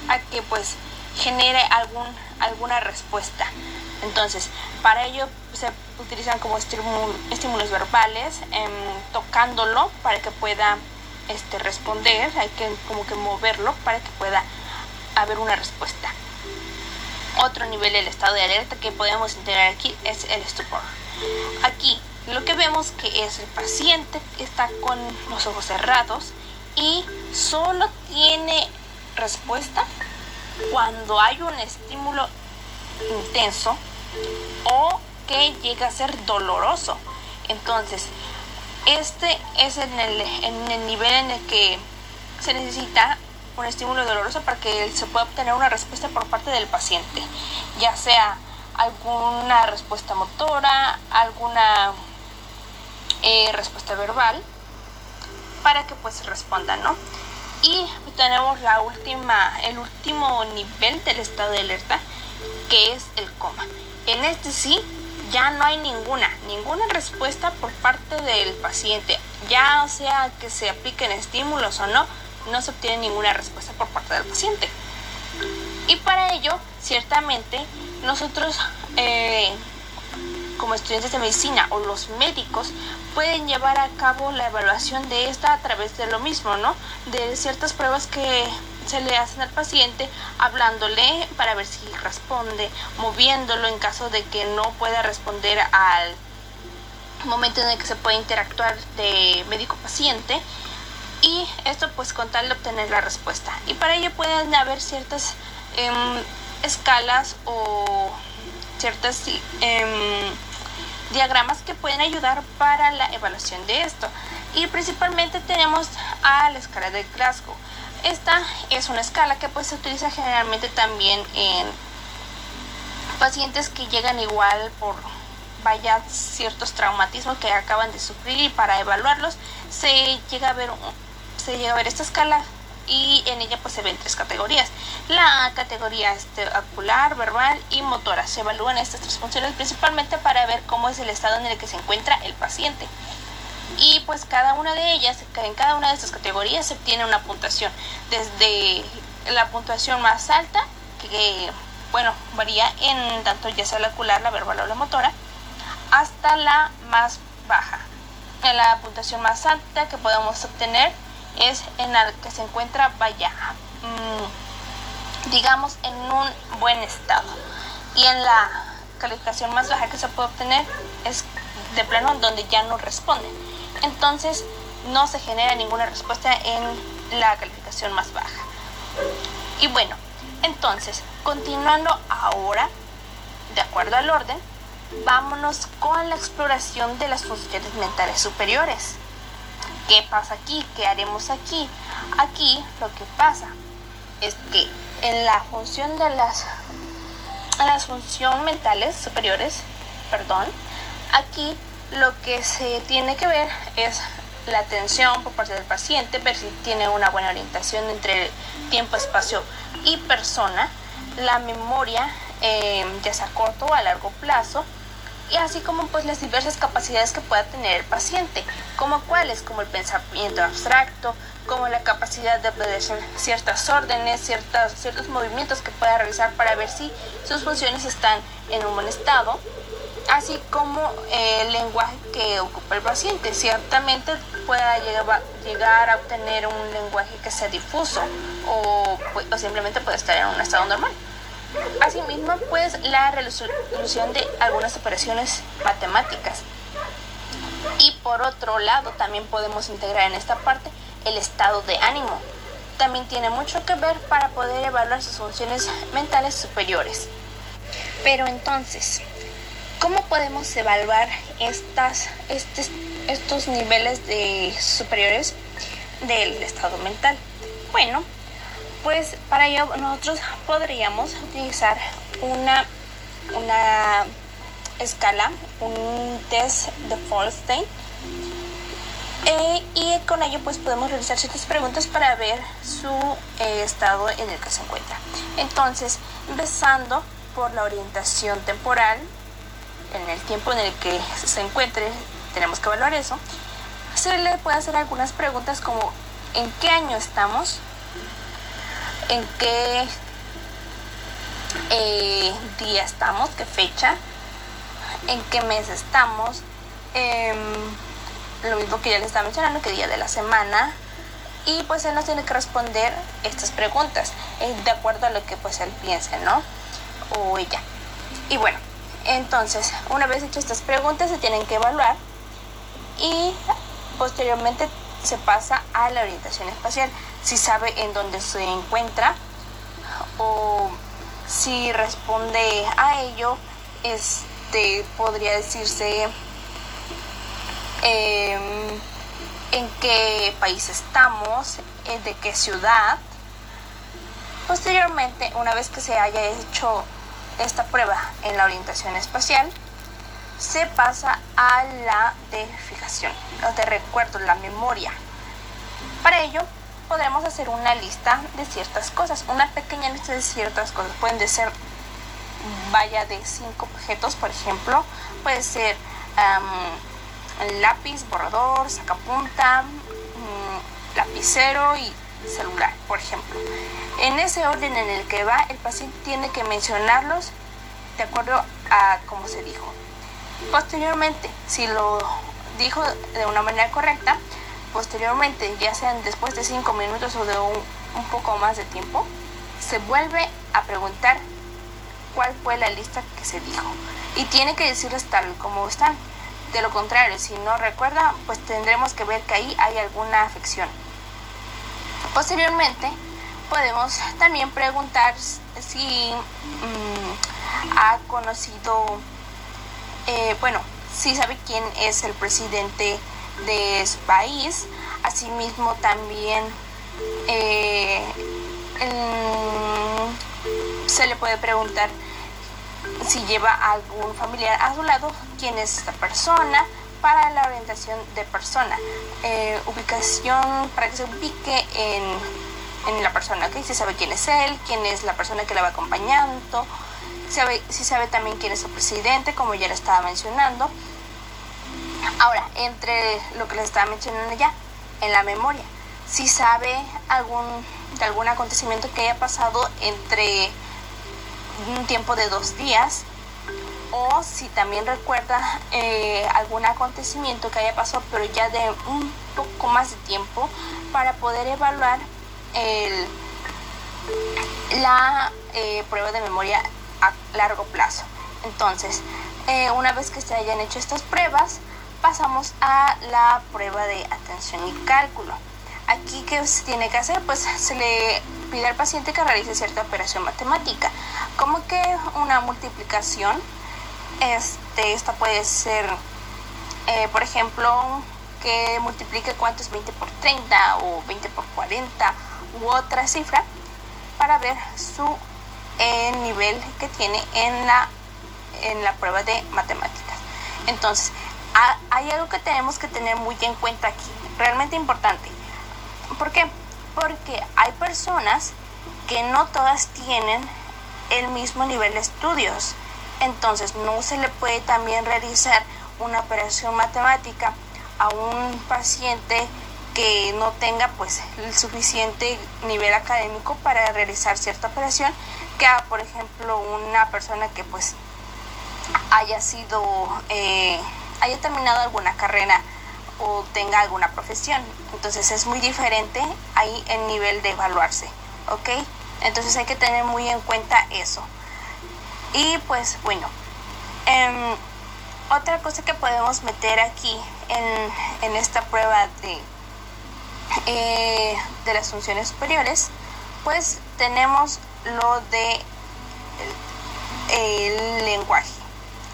[0.09, 0.75] a que pues
[1.17, 2.07] genere algún,
[2.41, 3.47] alguna respuesta.
[4.03, 4.49] Entonces,
[4.83, 8.71] para ello se utilizan como estímulos verbales, em,
[9.13, 10.77] tocándolo para que pueda
[11.29, 14.43] este, responder, hay que como que moverlo para que pueda
[15.15, 16.13] haber una respuesta.
[17.39, 20.81] Otro nivel del estado de alerta que podemos integrar aquí es el estupor.
[21.63, 24.99] Aquí lo que vemos que es el paciente está con
[25.31, 26.33] los ojos cerrados
[26.77, 27.05] y
[27.35, 28.69] solo tiene
[29.17, 29.85] respuesta
[30.71, 32.29] cuando hay un estímulo
[33.11, 33.77] intenso
[34.65, 36.97] o que llega a ser doloroso.
[37.49, 38.07] Entonces,
[38.87, 41.79] este es en el, en el nivel en el que
[42.41, 43.19] se necesita
[43.57, 47.23] un estímulo doloroso para que se pueda obtener una respuesta por parte del paciente,
[47.81, 48.37] ya sea
[48.77, 51.93] alguna respuesta motora, alguna
[53.23, 54.43] eh, respuesta verbal,
[55.63, 56.95] para que pues responda, ¿no?
[57.65, 61.99] Y tenemos la última, el último nivel del estado de alerta,
[62.69, 63.65] que es el coma.
[64.07, 64.79] En este sí,
[65.33, 71.11] ya no hay ninguna, ninguna respuesta por parte del paciente, ya sea que se apliquen
[71.13, 72.07] estímulos o no,
[72.53, 74.69] no se obtiene ninguna respuesta por parte del paciente.
[75.89, 77.59] Y para ello, ciertamente,
[78.03, 78.59] nosotros
[78.99, 79.51] eh,
[80.59, 82.71] como estudiantes de medicina o los médicos
[83.15, 86.75] pueden llevar a cabo la evaluación de esta a través de lo mismo, ¿no?
[87.07, 88.45] De ciertas pruebas que
[88.87, 94.45] se le hacen al paciente, hablándole para ver si responde, moviéndolo en caso de que
[94.57, 96.15] no pueda responder al
[97.25, 100.41] momento en el que se puede interactuar de médico-paciente
[101.23, 103.53] y esto pues con tal de obtener la respuesta.
[103.67, 105.35] Y para ello pueden haber ciertas
[105.77, 106.23] em,
[106.63, 108.11] escalas o
[108.85, 109.23] ciertas
[109.63, 109.89] em,
[111.15, 114.07] diagramas que pueden ayudar para la evaluación de esto.
[114.57, 115.89] Y principalmente tenemos
[116.23, 117.55] a la escala de Glasgow.
[118.03, 121.67] Esta es una escala que pues se utiliza generalmente también en
[123.19, 124.97] pacientes que llegan igual por
[125.63, 129.37] vaya ciertos traumatismos que acaban de sufrir y para evaluarlos
[129.71, 130.69] se llega a ver
[131.43, 132.43] se llega a ver esta escala
[132.87, 134.69] y en ella pues se ven tres categorías.
[135.09, 138.27] La categoría este, ocular, verbal y motora.
[138.27, 141.67] Se evalúan estas tres funciones principalmente para ver cómo es el estado en el que
[141.67, 142.87] se encuentra el paciente.
[143.79, 147.21] Y pues cada una de ellas, en cada una de estas categorías se obtiene una
[147.21, 147.73] puntuación.
[148.11, 148.85] Desde
[149.33, 150.67] la puntuación más alta,
[151.01, 151.51] que
[151.91, 155.13] bueno, varía en tanto ya sea la ocular, la verbal o la motora,
[155.91, 157.79] hasta la más baja.
[158.43, 160.93] En la puntuación más alta que podemos obtener
[161.41, 163.31] es en la que se encuentra, vaya,
[163.83, 167.29] mm, digamos, en un buen estado.
[167.97, 168.51] Y en la
[168.99, 170.65] calificación más baja que se puede obtener
[171.05, 171.25] es
[171.75, 173.29] de plano donde ya no responde.
[173.83, 174.45] Entonces,
[174.89, 178.29] no se genera ninguna respuesta en la calificación más baja.
[179.61, 179.97] Y bueno,
[180.43, 182.69] entonces, continuando ahora,
[183.55, 184.37] de acuerdo al orden,
[185.05, 188.97] vámonos con la exploración de las funciones mentales superiores.
[189.89, 190.65] ¿Qué pasa aquí?
[190.77, 191.69] ¿Qué haremos aquí?
[192.19, 193.49] Aquí lo que pasa
[194.21, 194.67] es que
[195.03, 196.47] en la función de las,
[197.59, 199.61] las funciones mentales superiores,
[200.11, 200.47] perdón,
[201.13, 201.55] aquí
[201.93, 204.01] lo que se tiene que ver es
[204.47, 208.31] la atención por parte del paciente, ver si tiene una buena orientación entre
[208.71, 209.43] tiempo, espacio
[209.85, 210.69] y persona,
[211.19, 212.09] la memoria,
[212.41, 214.65] eh, ya sea a corto o a largo plazo,
[215.31, 218.45] y así como pues las diversas capacidades que pueda tener el paciente,
[218.77, 221.15] como cuáles, como el pensamiento abstracto,
[221.47, 226.69] como la capacidad de obedecer ciertas órdenes, ciertas, ciertos movimientos que pueda realizar para ver
[226.69, 226.91] si
[227.27, 229.39] sus funciones están en un buen estado,
[230.11, 233.35] así como el lenguaje que ocupa el paciente.
[233.35, 234.13] Ciertamente
[234.47, 234.79] pueda
[235.45, 238.03] llegar, a obtener un lenguaje que sea difuso
[238.47, 238.99] o,
[239.31, 240.93] o simplemente puede estar en un estado normal.
[241.81, 246.43] Asimismo, pues la resolución de algunas operaciones matemáticas.
[247.79, 250.71] Y por otro lado, también podemos integrar en esta parte
[251.05, 252.21] el estado de ánimo.
[252.79, 257.09] También tiene mucho que ver para poder evaluar sus funciones mentales superiores.
[258.03, 259.01] Pero entonces,
[259.79, 261.09] ¿cómo podemos evaluar
[261.41, 262.09] estas,
[263.09, 265.35] estos niveles de superiores
[266.03, 267.17] del estado mental?
[267.73, 268.05] Bueno,
[268.85, 271.77] pues para ello nosotros podríamos utilizar
[272.21, 272.65] una,
[273.35, 274.05] una
[274.79, 277.65] escala, un test de Folstein.
[279.27, 282.93] Eh, y con ello pues podemos realizar ciertas preguntas para ver su
[283.41, 284.99] eh, estado en el que se encuentra.
[285.39, 287.03] Entonces, empezando
[287.35, 288.99] por la orientación temporal,
[289.95, 291.89] en el tiempo en el que se encuentre,
[292.35, 293.19] tenemos que evaluar eso.
[293.95, 295.91] Se le puede hacer algunas preguntas como
[296.35, 297.61] ¿en qué año estamos?
[299.09, 299.87] En qué
[301.71, 303.95] eh, día estamos, qué fecha,
[305.09, 306.43] en qué mes estamos,
[306.95, 307.39] em,
[308.51, 310.73] lo mismo que ya le estaba mencionando, qué día de la semana.
[311.47, 315.37] Y pues él nos tiene que responder estas preguntas eh, de acuerdo a lo que
[315.37, 316.43] pues él piense, ¿no?
[317.19, 317.61] O ella.
[318.31, 318.59] Y bueno,
[319.05, 321.97] entonces, una vez hechas estas preguntas se tienen que evaluar
[322.99, 323.35] y
[323.99, 324.69] posteriormente
[325.05, 326.91] se pasa a la orientación espacial
[327.23, 329.15] si sabe en dónde se encuentra
[330.19, 330.71] o
[331.27, 333.37] si responde a ello,
[333.83, 336.05] este podría decirse
[337.83, 338.81] em,
[339.53, 342.99] en qué país estamos, eh, de qué ciudad.
[344.47, 346.85] Posteriormente, una vez que se haya hecho
[347.39, 349.51] esta prueba en la orientación espacial,
[350.39, 353.13] se pasa a la de fijación,
[353.49, 354.93] o de recuerdo, la memoria.
[356.03, 356.43] Para ello,
[356.89, 360.93] podremos hacer una lista de ciertas cosas, una pequeña lista de ciertas cosas.
[361.01, 361.51] Pueden ser,
[362.71, 364.85] vaya, de cinco objetos, por ejemplo.
[365.23, 365.77] Puede ser
[367.61, 371.93] lápiz, borrador, sacapunta, mm, lapicero y
[372.29, 373.39] celular, por ejemplo.
[374.01, 377.31] En ese orden en el que va, el paciente tiene que mencionarlos
[377.97, 379.73] de acuerdo a cómo se dijo.
[380.51, 381.99] Posteriormente, si lo
[382.59, 382.83] dijo
[383.15, 384.19] de una manera correcta,
[384.73, 387.55] posteriormente, ya sean después de 5 minutos o de un,
[388.11, 389.07] poco más de tiempo,
[389.61, 391.19] se vuelve a preguntar
[392.15, 393.67] cuál fue la lista que se dijo.
[394.17, 395.97] Y tiene que decirles tal como están.
[396.53, 400.69] De lo contrario, si no recuerda, pues tendremos que ver que ahí hay alguna afección.
[402.13, 402.89] Posteriormente,
[403.51, 408.99] podemos también preguntar si mm, ha conocido,
[410.07, 410.61] eh, bueno,
[410.95, 412.99] si sabe quién es el presidente
[413.47, 414.67] de su país.
[415.03, 416.45] Asimismo también
[417.29, 418.03] eh,
[420.87, 421.91] se le puede preguntar
[423.07, 426.65] si lleva algún familiar a su lado, quién es esta persona,
[427.01, 428.79] para la orientación de persona.
[429.23, 432.03] Eh, ubicación para que se ubique en,
[432.95, 433.63] en la persona, ¿ok?
[433.65, 436.67] Si sabe quién es él, quién es la persona que la va acompañando,
[437.31, 440.69] sabe, si sabe también quién es el presidente, como ya le estaba mencionando.
[442.21, 444.53] Ahora, entre lo que les estaba mencionando ya,
[445.01, 445.63] en la memoria,
[446.09, 446.75] si sabe
[447.09, 447.45] algún,
[447.99, 450.51] de algún acontecimiento que haya pasado entre
[451.69, 453.05] un tiempo de dos días,
[453.91, 459.69] o si también recuerda eh, algún acontecimiento que haya pasado, pero ya de un poco
[459.69, 460.49] más de tiempo,
[460.93, 461.99] para poder evaluar
[462.55, 463.09] el,
[464.83, 466.63] la eh, prueba de memoria
[467.09, 468.05] a largo plazo.
[468.45, 469.03] Entonces,
[469.47, 471.61] eh, una vez que se hayan hecho estas pruebas,
[472.01, 475.35] pasamos a la prueba de atención y cálculo.
[475.87, 477.21] Aquí, ¿qué se tiene que hacer?
[477.23, 480.91] Pues se le pide al paciente que realice cierta operación matemática,
[481.37, 481.83] como que
[482.15, 483.37] una multiplicación.
[484.21, 485.85] Este, esta puede ser,
[486.87, 488.03] eh, por ejemplo,
[488.43, 492.15] que multiplique cuánto es 20 por 30 o 20 por 40
[492.61, 493.43] u otra cifra
[494.19, 495.05] para ver su
[495.79, 497.89] eh, nivel que tiene en la,
[498.63, 500.19] en la prueba de matemáticas.
[500.67, 501.13] Entonces,
[501.91, 505.29] hay algo que tenemos que tener muy en cuenta aquí, realmente importante.
[506.19, 506.47] ¿Por qué?
[506.95, 508.53] Porque hay personas
[509.09, 510.41] que no todas tienen
[511.11, 512.75] el mismo nivel de estudios.
[513.21, 515.63] Entonces, no se le puede también realizar
[516.01, 517.55] una operación matemática
[517.99, 519.47] a un paciente
[519.95, 525.13] que no tenga pues el suficiente nivel académico para realizar cierta operación
[525.59, 527.95] que por ejemplo una persona que pues
[529.11, 529.83] haya sido
[530.29, 530.81] eh,
[531.21, 532.61] haya terminado alguna carrera
[533.21, 534.61] o tenga alguna profesión.
[534.93, 536.21] Entonces es muy diferente
[536.55, 538.09] ahí el nivel de evaluarse
[538.51, 538.69] ok
[539.23, 541.23] entonces hay que tener muy en cuenta eso.
[542.33, 543.27] Y pues bueno
[544.07, 544.57] em,
[545.31, 547.17] otra cosa que podemos meter aquí
[547.49, 549.39] en, esta prueba de,
[550.67, 552.89] eh, de las funciones superiores,
[553.45, 555.61] pues tenemos lo de
[557.31, 558.53] el, lenguaje.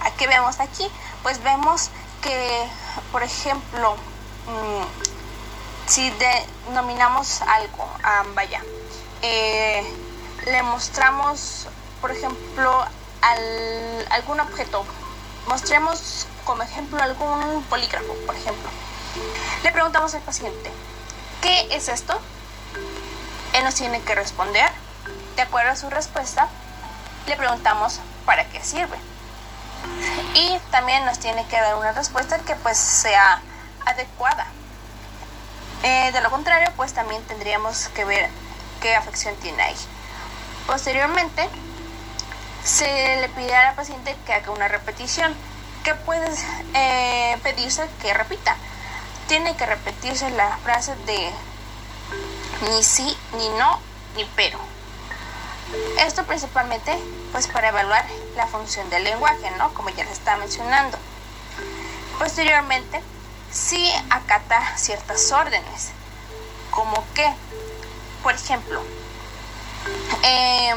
[0.00, 0.90] ¿A qué vemos aquí?
[1.22, 1.90] Pues vemos
[2.22, 2.68] que,
[3.12, 3.94] por ejemplo,
[4.46, 8.62] mm, si denominamos algo, ah, vaya,
[9.22, 9.84] eh,
[10.46, 11.66] le mostramos,
[12.00, 12.84] por ejemplo,
[13.22, 14.84] al, algún objeto
[15.50, 18.70] Mostremos como ejemplo algún polígrafo, por ejemplo.
[19.64, 20.70] Le preguntamos al paciente,
[21.42, 22.16] ¿qué es esto?
[23.54, 24.70] Él nos tiene que responder.
[25.36, 26.48] De acuerdo a su respuesta,
[27.26, 28.98] le preguntamos para qué sirve.
[30.34, 33.40] Y también nos tiene que dar una respuesta que pues sea
[33.86, 34.46] adecuada.
[35.82, 38.28] Eh, de lo contrario, pues también tendríamos que ver
[38.82, 39.76] qué afección tiene ahí.
[40.66, 41.48] Posteriormente,
[42.64, 45.34] se le pide a la paciente que haga una repetición.
[45.84, 48.56] ¿Qué puedes eh, pedirse que repita?
[49.26, 51.32] Tiene que repetirse la frase de
[52.68, 53.80] ni sí, ni no,
[54.16, 54.58] ni pero.
[55.98, 56.96] Esto principalmente
[57.32, 58.04] pues para evaluar
[58.36, 59.72] la función del lenguaje, ¿no?
[59.74, 60.98] Como ya les estaba mencionando.
[62.18, 63.00] Posteriormente,
[63.50, 65.90] si acata ciertas órdenes,
[66.70, 67.26] como que,
[68.22, 68.82] por ejemplo,
[70.22, 70.74] eh,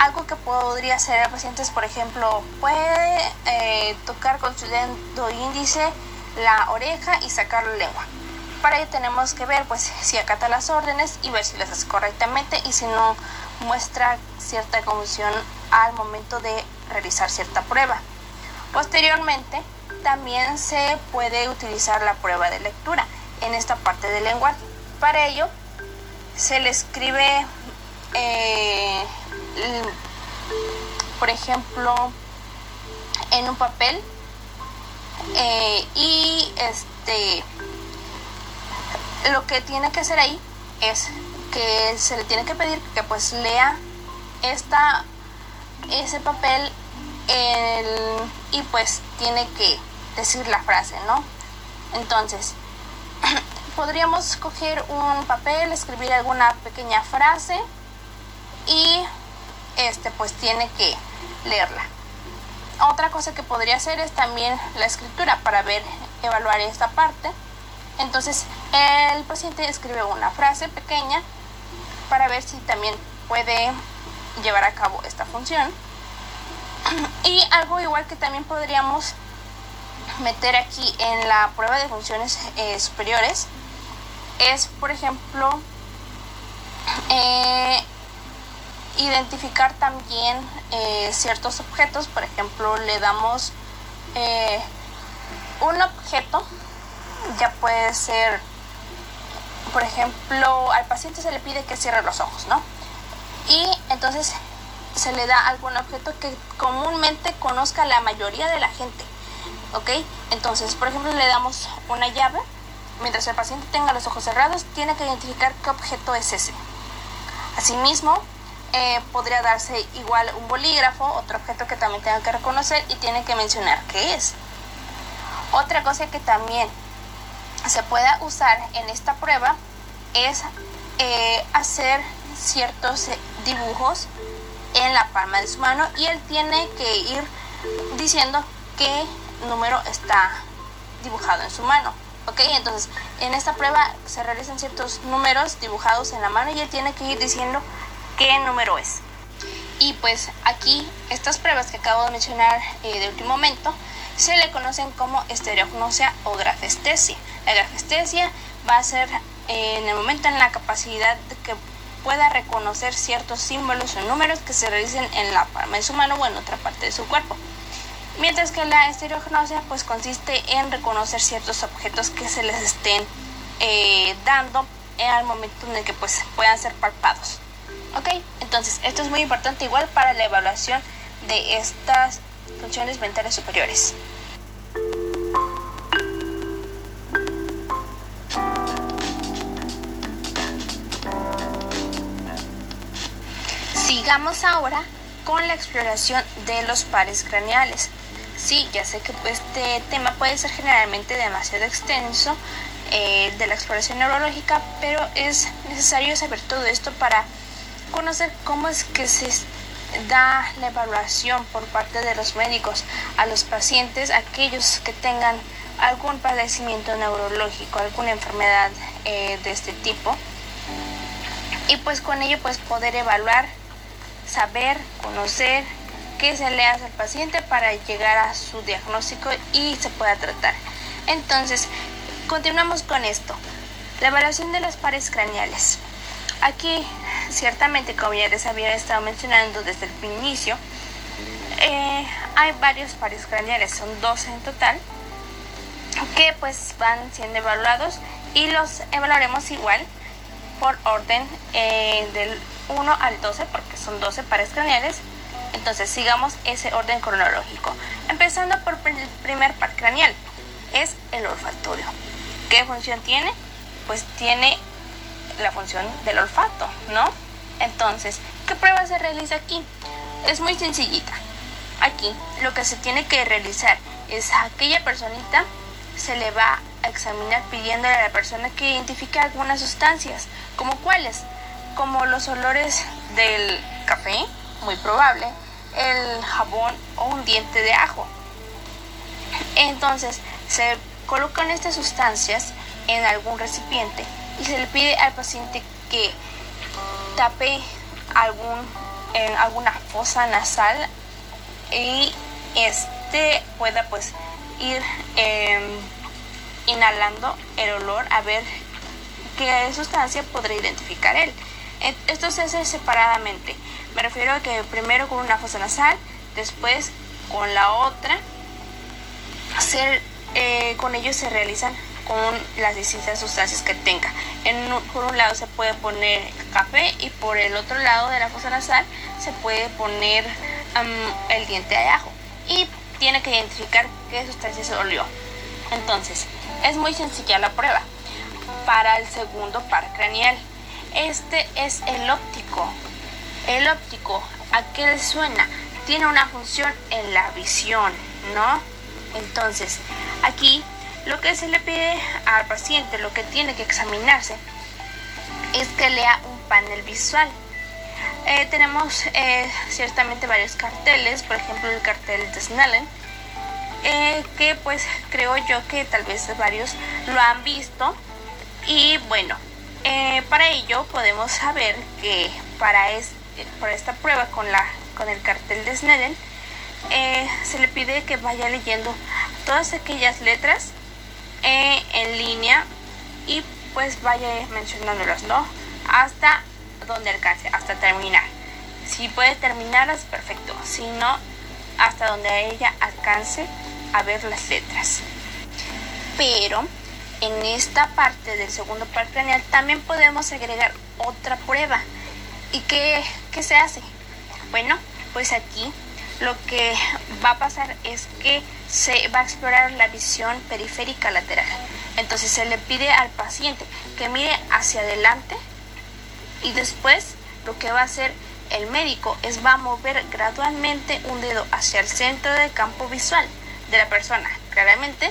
[0.00, 5.30] algo que podría hacer el paciente es, por ejemplo, puede eh, tocar con su dedo
[5.30, 5.88] índice
[6.36, 8.06] la oreja y sacar la lengua.
[8.62, 11.86] Para ello tenemos que ver pues si acata las órdenes y ver si las hace
[11.86, 13.16] correctamente y si no
[13.60, 15.32] muestra cierta confusión
[15.70, 18.00] al momento de realizar cierta prueba.
[18.72, 19.62] Posteriormente
[20.02, 23.06] también se puede utilizar la prueba de lectura
[23.40, 24.58] en esta parte del lenguaje.
[25.00, 25.48] Para ello
[26.36, 27.46] se le escribe
[28.14, 29.02] eh,
[31.18, 31.94] por ejemplo,
[33.32, 34.00] en un papel
[35.34, 37.44] eh, y este
[39.32, 40.38] lo que tiene que hacer ahí
[40.80, 41.08] es
[41.52, 43.76] que se le tiene que pedir que pues lea
[44.42, 45.04] esta
[45.90, 46.72] ese papel
[48.52, 49.78] y pues tiene que
[50.16, 51.22] decir la frase no
[51.94, 52.54] entonces
[53.76, 57.58] podríamos coger un papel escribir alguna pequeña frase
[58.66, 59.04] y
[59.76, 60.94] este pues tiene que
[61.44, 61.82] leerla.
[62.90, 65.82] Otra cosa que podría hacer es también la escritura para ver,
[66.22, 67.30] evaluar esta parte.
[67.98, 71.22] Entonces el paciente escribe una frase pequeña
[72.08, 72.94] para ver si también
[73.28, 73.72] puede
[74.42, 75.70] llevar a cabo esta función.
[77.24, 79.14] Y algo igual que también podríamos
[80.20, 83.46] meter aquí en la prueba de funciones eh, superiores
[84.38, 85.60] es, por ejemplo,
[87.10, 87.84] eh,
[88.98, 90.38] identificar también
[90.70, 93.52] eh, ciertos objetos, por ejemplo, le damos
[95.60, 96.44] un objeto,
[97.38, 98.40] ya puede ser,
[99.72, 102.60] por ejemplo, al paciente se le pide que cierre los ojos, ¿no?
[103.48, 104.34] Y entonces
[104.94, 109.04] se le da algún objeto que comúnmente conozca la mayoría de la gente,
[109.74, 109.90] ¿ok?
[110.30, 112.40] Entonces, por ejemplo, le damos una llave,
[113.00, 116.52] mientras el paciente tenga los ojos cerrados, tiene que identificar qué objeto es ese.
[117.56, 118.20] Asimismo,
[118.72, 123.24] eh, podría darse igual un bolígrafo, otro objeto que también tenga que reconocer y tiene
[123.24, 124.34] que mencionar qué es.
[125.52, 126.68] Otra cosa que también
[127.66, 129.56] se puede usar en esta prueba
[130.14, 130.42] es
[130.98, 132.00] eh, hacer
[132.36, 133.08] ciertos
[133.44, 134.06] dibujos
[134.74, 137.22] en la palma de su mano y él tiene que ir
[137.96, 138.42] diciendo
[138.76, 139.04] qué
[139.48, 140.30] número está
[141.02, 141.92] dibujado en su mano.
[142.26, 142.40] ¿Ok?
[142.56, 142.90] Entonces,
[143.20, 147.04] en esta prueba se realizan ciertos números dibujados en la mano y él tiene que
[147.04, 147.60] ir diciendo
[148.18, 149.00] qué número es.
[149.80, 153.74] Y pues aquí, estas pruebas que acabo de mencionar eh, de último momento,
[154.18, 157.16] se le conocen como estereognosia o grafestesia.
[157.46, 158.30] La grafestesia
[158.68, 159.08] va a ser
[159.48, 161.54] eh, en el momento en la capacidad de que
[162.02, 166.16] pueda reconocer ciertos símbolos o números que se realicen en la palma de su mano
[166.16, 167.36] o en otra parte de su cuerpo.
[168.20, 173.04] Mientras que la estereognosia pues consiste en reconocer ciertos objetos que se les estén
[173.60, 174.66] eh, dando
[174.98, 177.38] al momento en el que pues puedan ser palpados.
[177.96, 178.08] ¿Ok?
[178.40, 180.82] Entonces, esto es muy importante igual para la evaluación
[181.28, 182.20] de estas
[182.60, 183.94] funciones mentales superiores.
[193.74, 194.82] Sigamos ahora
[195.24, 197.90] con la exploración de los pares craneales.
[198.36, 202.36] Sí, ya sé que este tema puede ser generalmente demasiado extenso
[202.90, 207.24] eh, de la exploración neurológica, pero es necesario saber todo esto para
[207.90, 209.26] conocer cómo es que se
[210.08, 212.84] da la evaluación por parte de los médicos
[213.16, 215.36] a los pacientes, aquellos que tengan
[215.78, 218.70] algún padecimiento neurológico, alguna enfermedad
[219.04, 220.16] eh, de este tipo.
[221.68, 223.46] Y pues con ello pues poder evaluar,
[224.26, 225.64] saber, conocer
[226.18, 230.54] qué se le hace al paciente para llegar a su diagnóstico y se pueda tratar.
[231.06, 231.68] Entonces,
[232.26, 233.34] continuamos con esto.
[234.00, 235.78] La evaluación de las pares craneales.
[236.40, 236.86] Aquí
[237.30, 240.56] ciertamente, como ya les había estado mencionando desde el inicio,
[241.60, 244.78] eh, hay varios pares craneales, son 12 en total,
[246.16, 247.98] que pues van siendo evaluados
[248.34, 249.80] y los evaluaremos igual
[250.60, 254.98] por orden eh, del 1 al 12, porque son 12 pares craneales.
[255.54, 257.74] Entonces sigamos ese orden cronológico.
[258.08, 260.14] Empezando por el primer par craneal,
[260.74, 261.86] es el olfatorio.
[262.48, 263.32] ¿Qué función tiene?
[263.86, 264.58] Pues tiene
[265.40, 267.10] la función del olfato, ¿no?
[267.60, 269.62] Entonces, ¿qué prueba se realiza aquí?
[270.26, 271.12] Es muy sencillita.
[271.80, 272.12] Aquí
[272.42, 273.78] lo que se tiene que realizar
[274.08, 275.44] es a aquella personita
[275.96, 281.22] se le va a examinar pidiéndole a la persona que identifique algunas sustancias, como cuáles,
[281.74, 282.84] como los olores
[283.16, 284.16] del café,
[284.62, 285.26] muy probable,
[285.76, 288.06] el jabón o un diente de ajo.
[289.56, 290.76] Entonces, se
[291.06, 292.52] colocan estas sustancias
[292.86, 294.04] en algún recipiente
[294.40, 296.10] y se le pide al paciente que
[297.16, 297.60] tape
[298.14, 298.58] algún,
[299.14, 300.76] en alguna fosa nasal
[301.72, 302.12] y
[302.54, 304.12] este pueda pues
[304.60, 304.82] ir
[305.16, 305.62] em,
[306.66, 308.44] inhalando el olor a ver
[309.36, 311.32] qué sustancia podrá identificar él.
[312.08, 313.54] Esto se hace separadamente.
[313.94, 315.96] Me refiero a que primero con una fosa nasal,
[316.34, 316.90] después
[317.30, 318.18] con la otra.
[319.56, 320.02] Hacer,
[320.34, 321.74] eh, con ellos se realizan
[322.08, 324.10] con las distintas sustancias que tenga.
[324.44, 324.56] En,
[324.92, 328.50] por un lado se puede poner café y por el otro lado de la fosa
[328.50, 328.84] nasal
[329.20, 330.24] se puede poner
[331.30, 332.10] el diente de ajo
[332.48, 332.66] y
[332.98, 335.04] tiene que identificar qué sustancia se olió.
[335.70, 336.26] Entonces,
[336.64, 337.82] es muy sencilla la prueba.
[338.64, 340.36] Para el segundo par craneal,
[340.94, 342.72] este es el óptico.
[343.46, 345.46] El óptico, ¿a qué le suena?
[345.86, 347.92] Tiene una función en la visión,
[348.34, 348.60] ¿no?
[349.18, 349.78] Entonces,
[350.22, 350.62] aquí
[351.08, 354.36] lo que se le pide al paciente, lo que tiene que examinarse,
[355.54, 357.28] es que lea un panel visual.
[358.26, 362.86] Eh, tenemos eh, ciertamente varios carteles, por ejemplo el cartel de Snellen,
[363.84, 366.74] eh, que pues creo yo que tal vez varios
[367.06, 367.96] lo han visto.
[368.66, 369.34] Y bueno,
[370.28, 372.86] para ello podemos saber que para,
[373.60, 374.62] para esta prueba con, la,
[374.94, 376.16] con el cartel de Snellen,
[377.44, 378.94] se le pide que vaya leyendo
[379.46, 380.72] todas aquellas letras
[381.42, 382.64] eh, en línea
[383.26, 383.42] y
[383.74, 385.46] pues vaya mencionándolos, ¿no?
[385.88, 386.42] Hasta
[386.86, 388.24] donde alcance, hasta terminar.
[388.86, 391.18] Si puede terminar es perfecto, si no,
[391.78, 393.46] hasta donde ella alcance
[393.92, 395.00] a ver las letras.
[396.16, 396.66] Pero
[397.20, 401.80] en esta parte del segundo par craneal también podemos agregar otra prueba.
[402.52, 403.80] ¿Y qué, qué se hace?
[404.50, 404.76] Bueno,
[405.12, 405.72] pues aquí
[406.20, 406.74] lo que
[407.24, 411.46] va a pasar es que se va a explorar la visión periférica lateral.
[411.96, 413.64] Entonces se le pide al paciente
[413.96, 415.36] que mire hacia adelante
[416.42, 417.14] y después
[417.46, 418.12] lo que va a hacer
[418.50, 423.26] el médico es va a mover gradualmente un dedo hacia el centro del campo visual
[423.70, 425.10] de la persona, claramente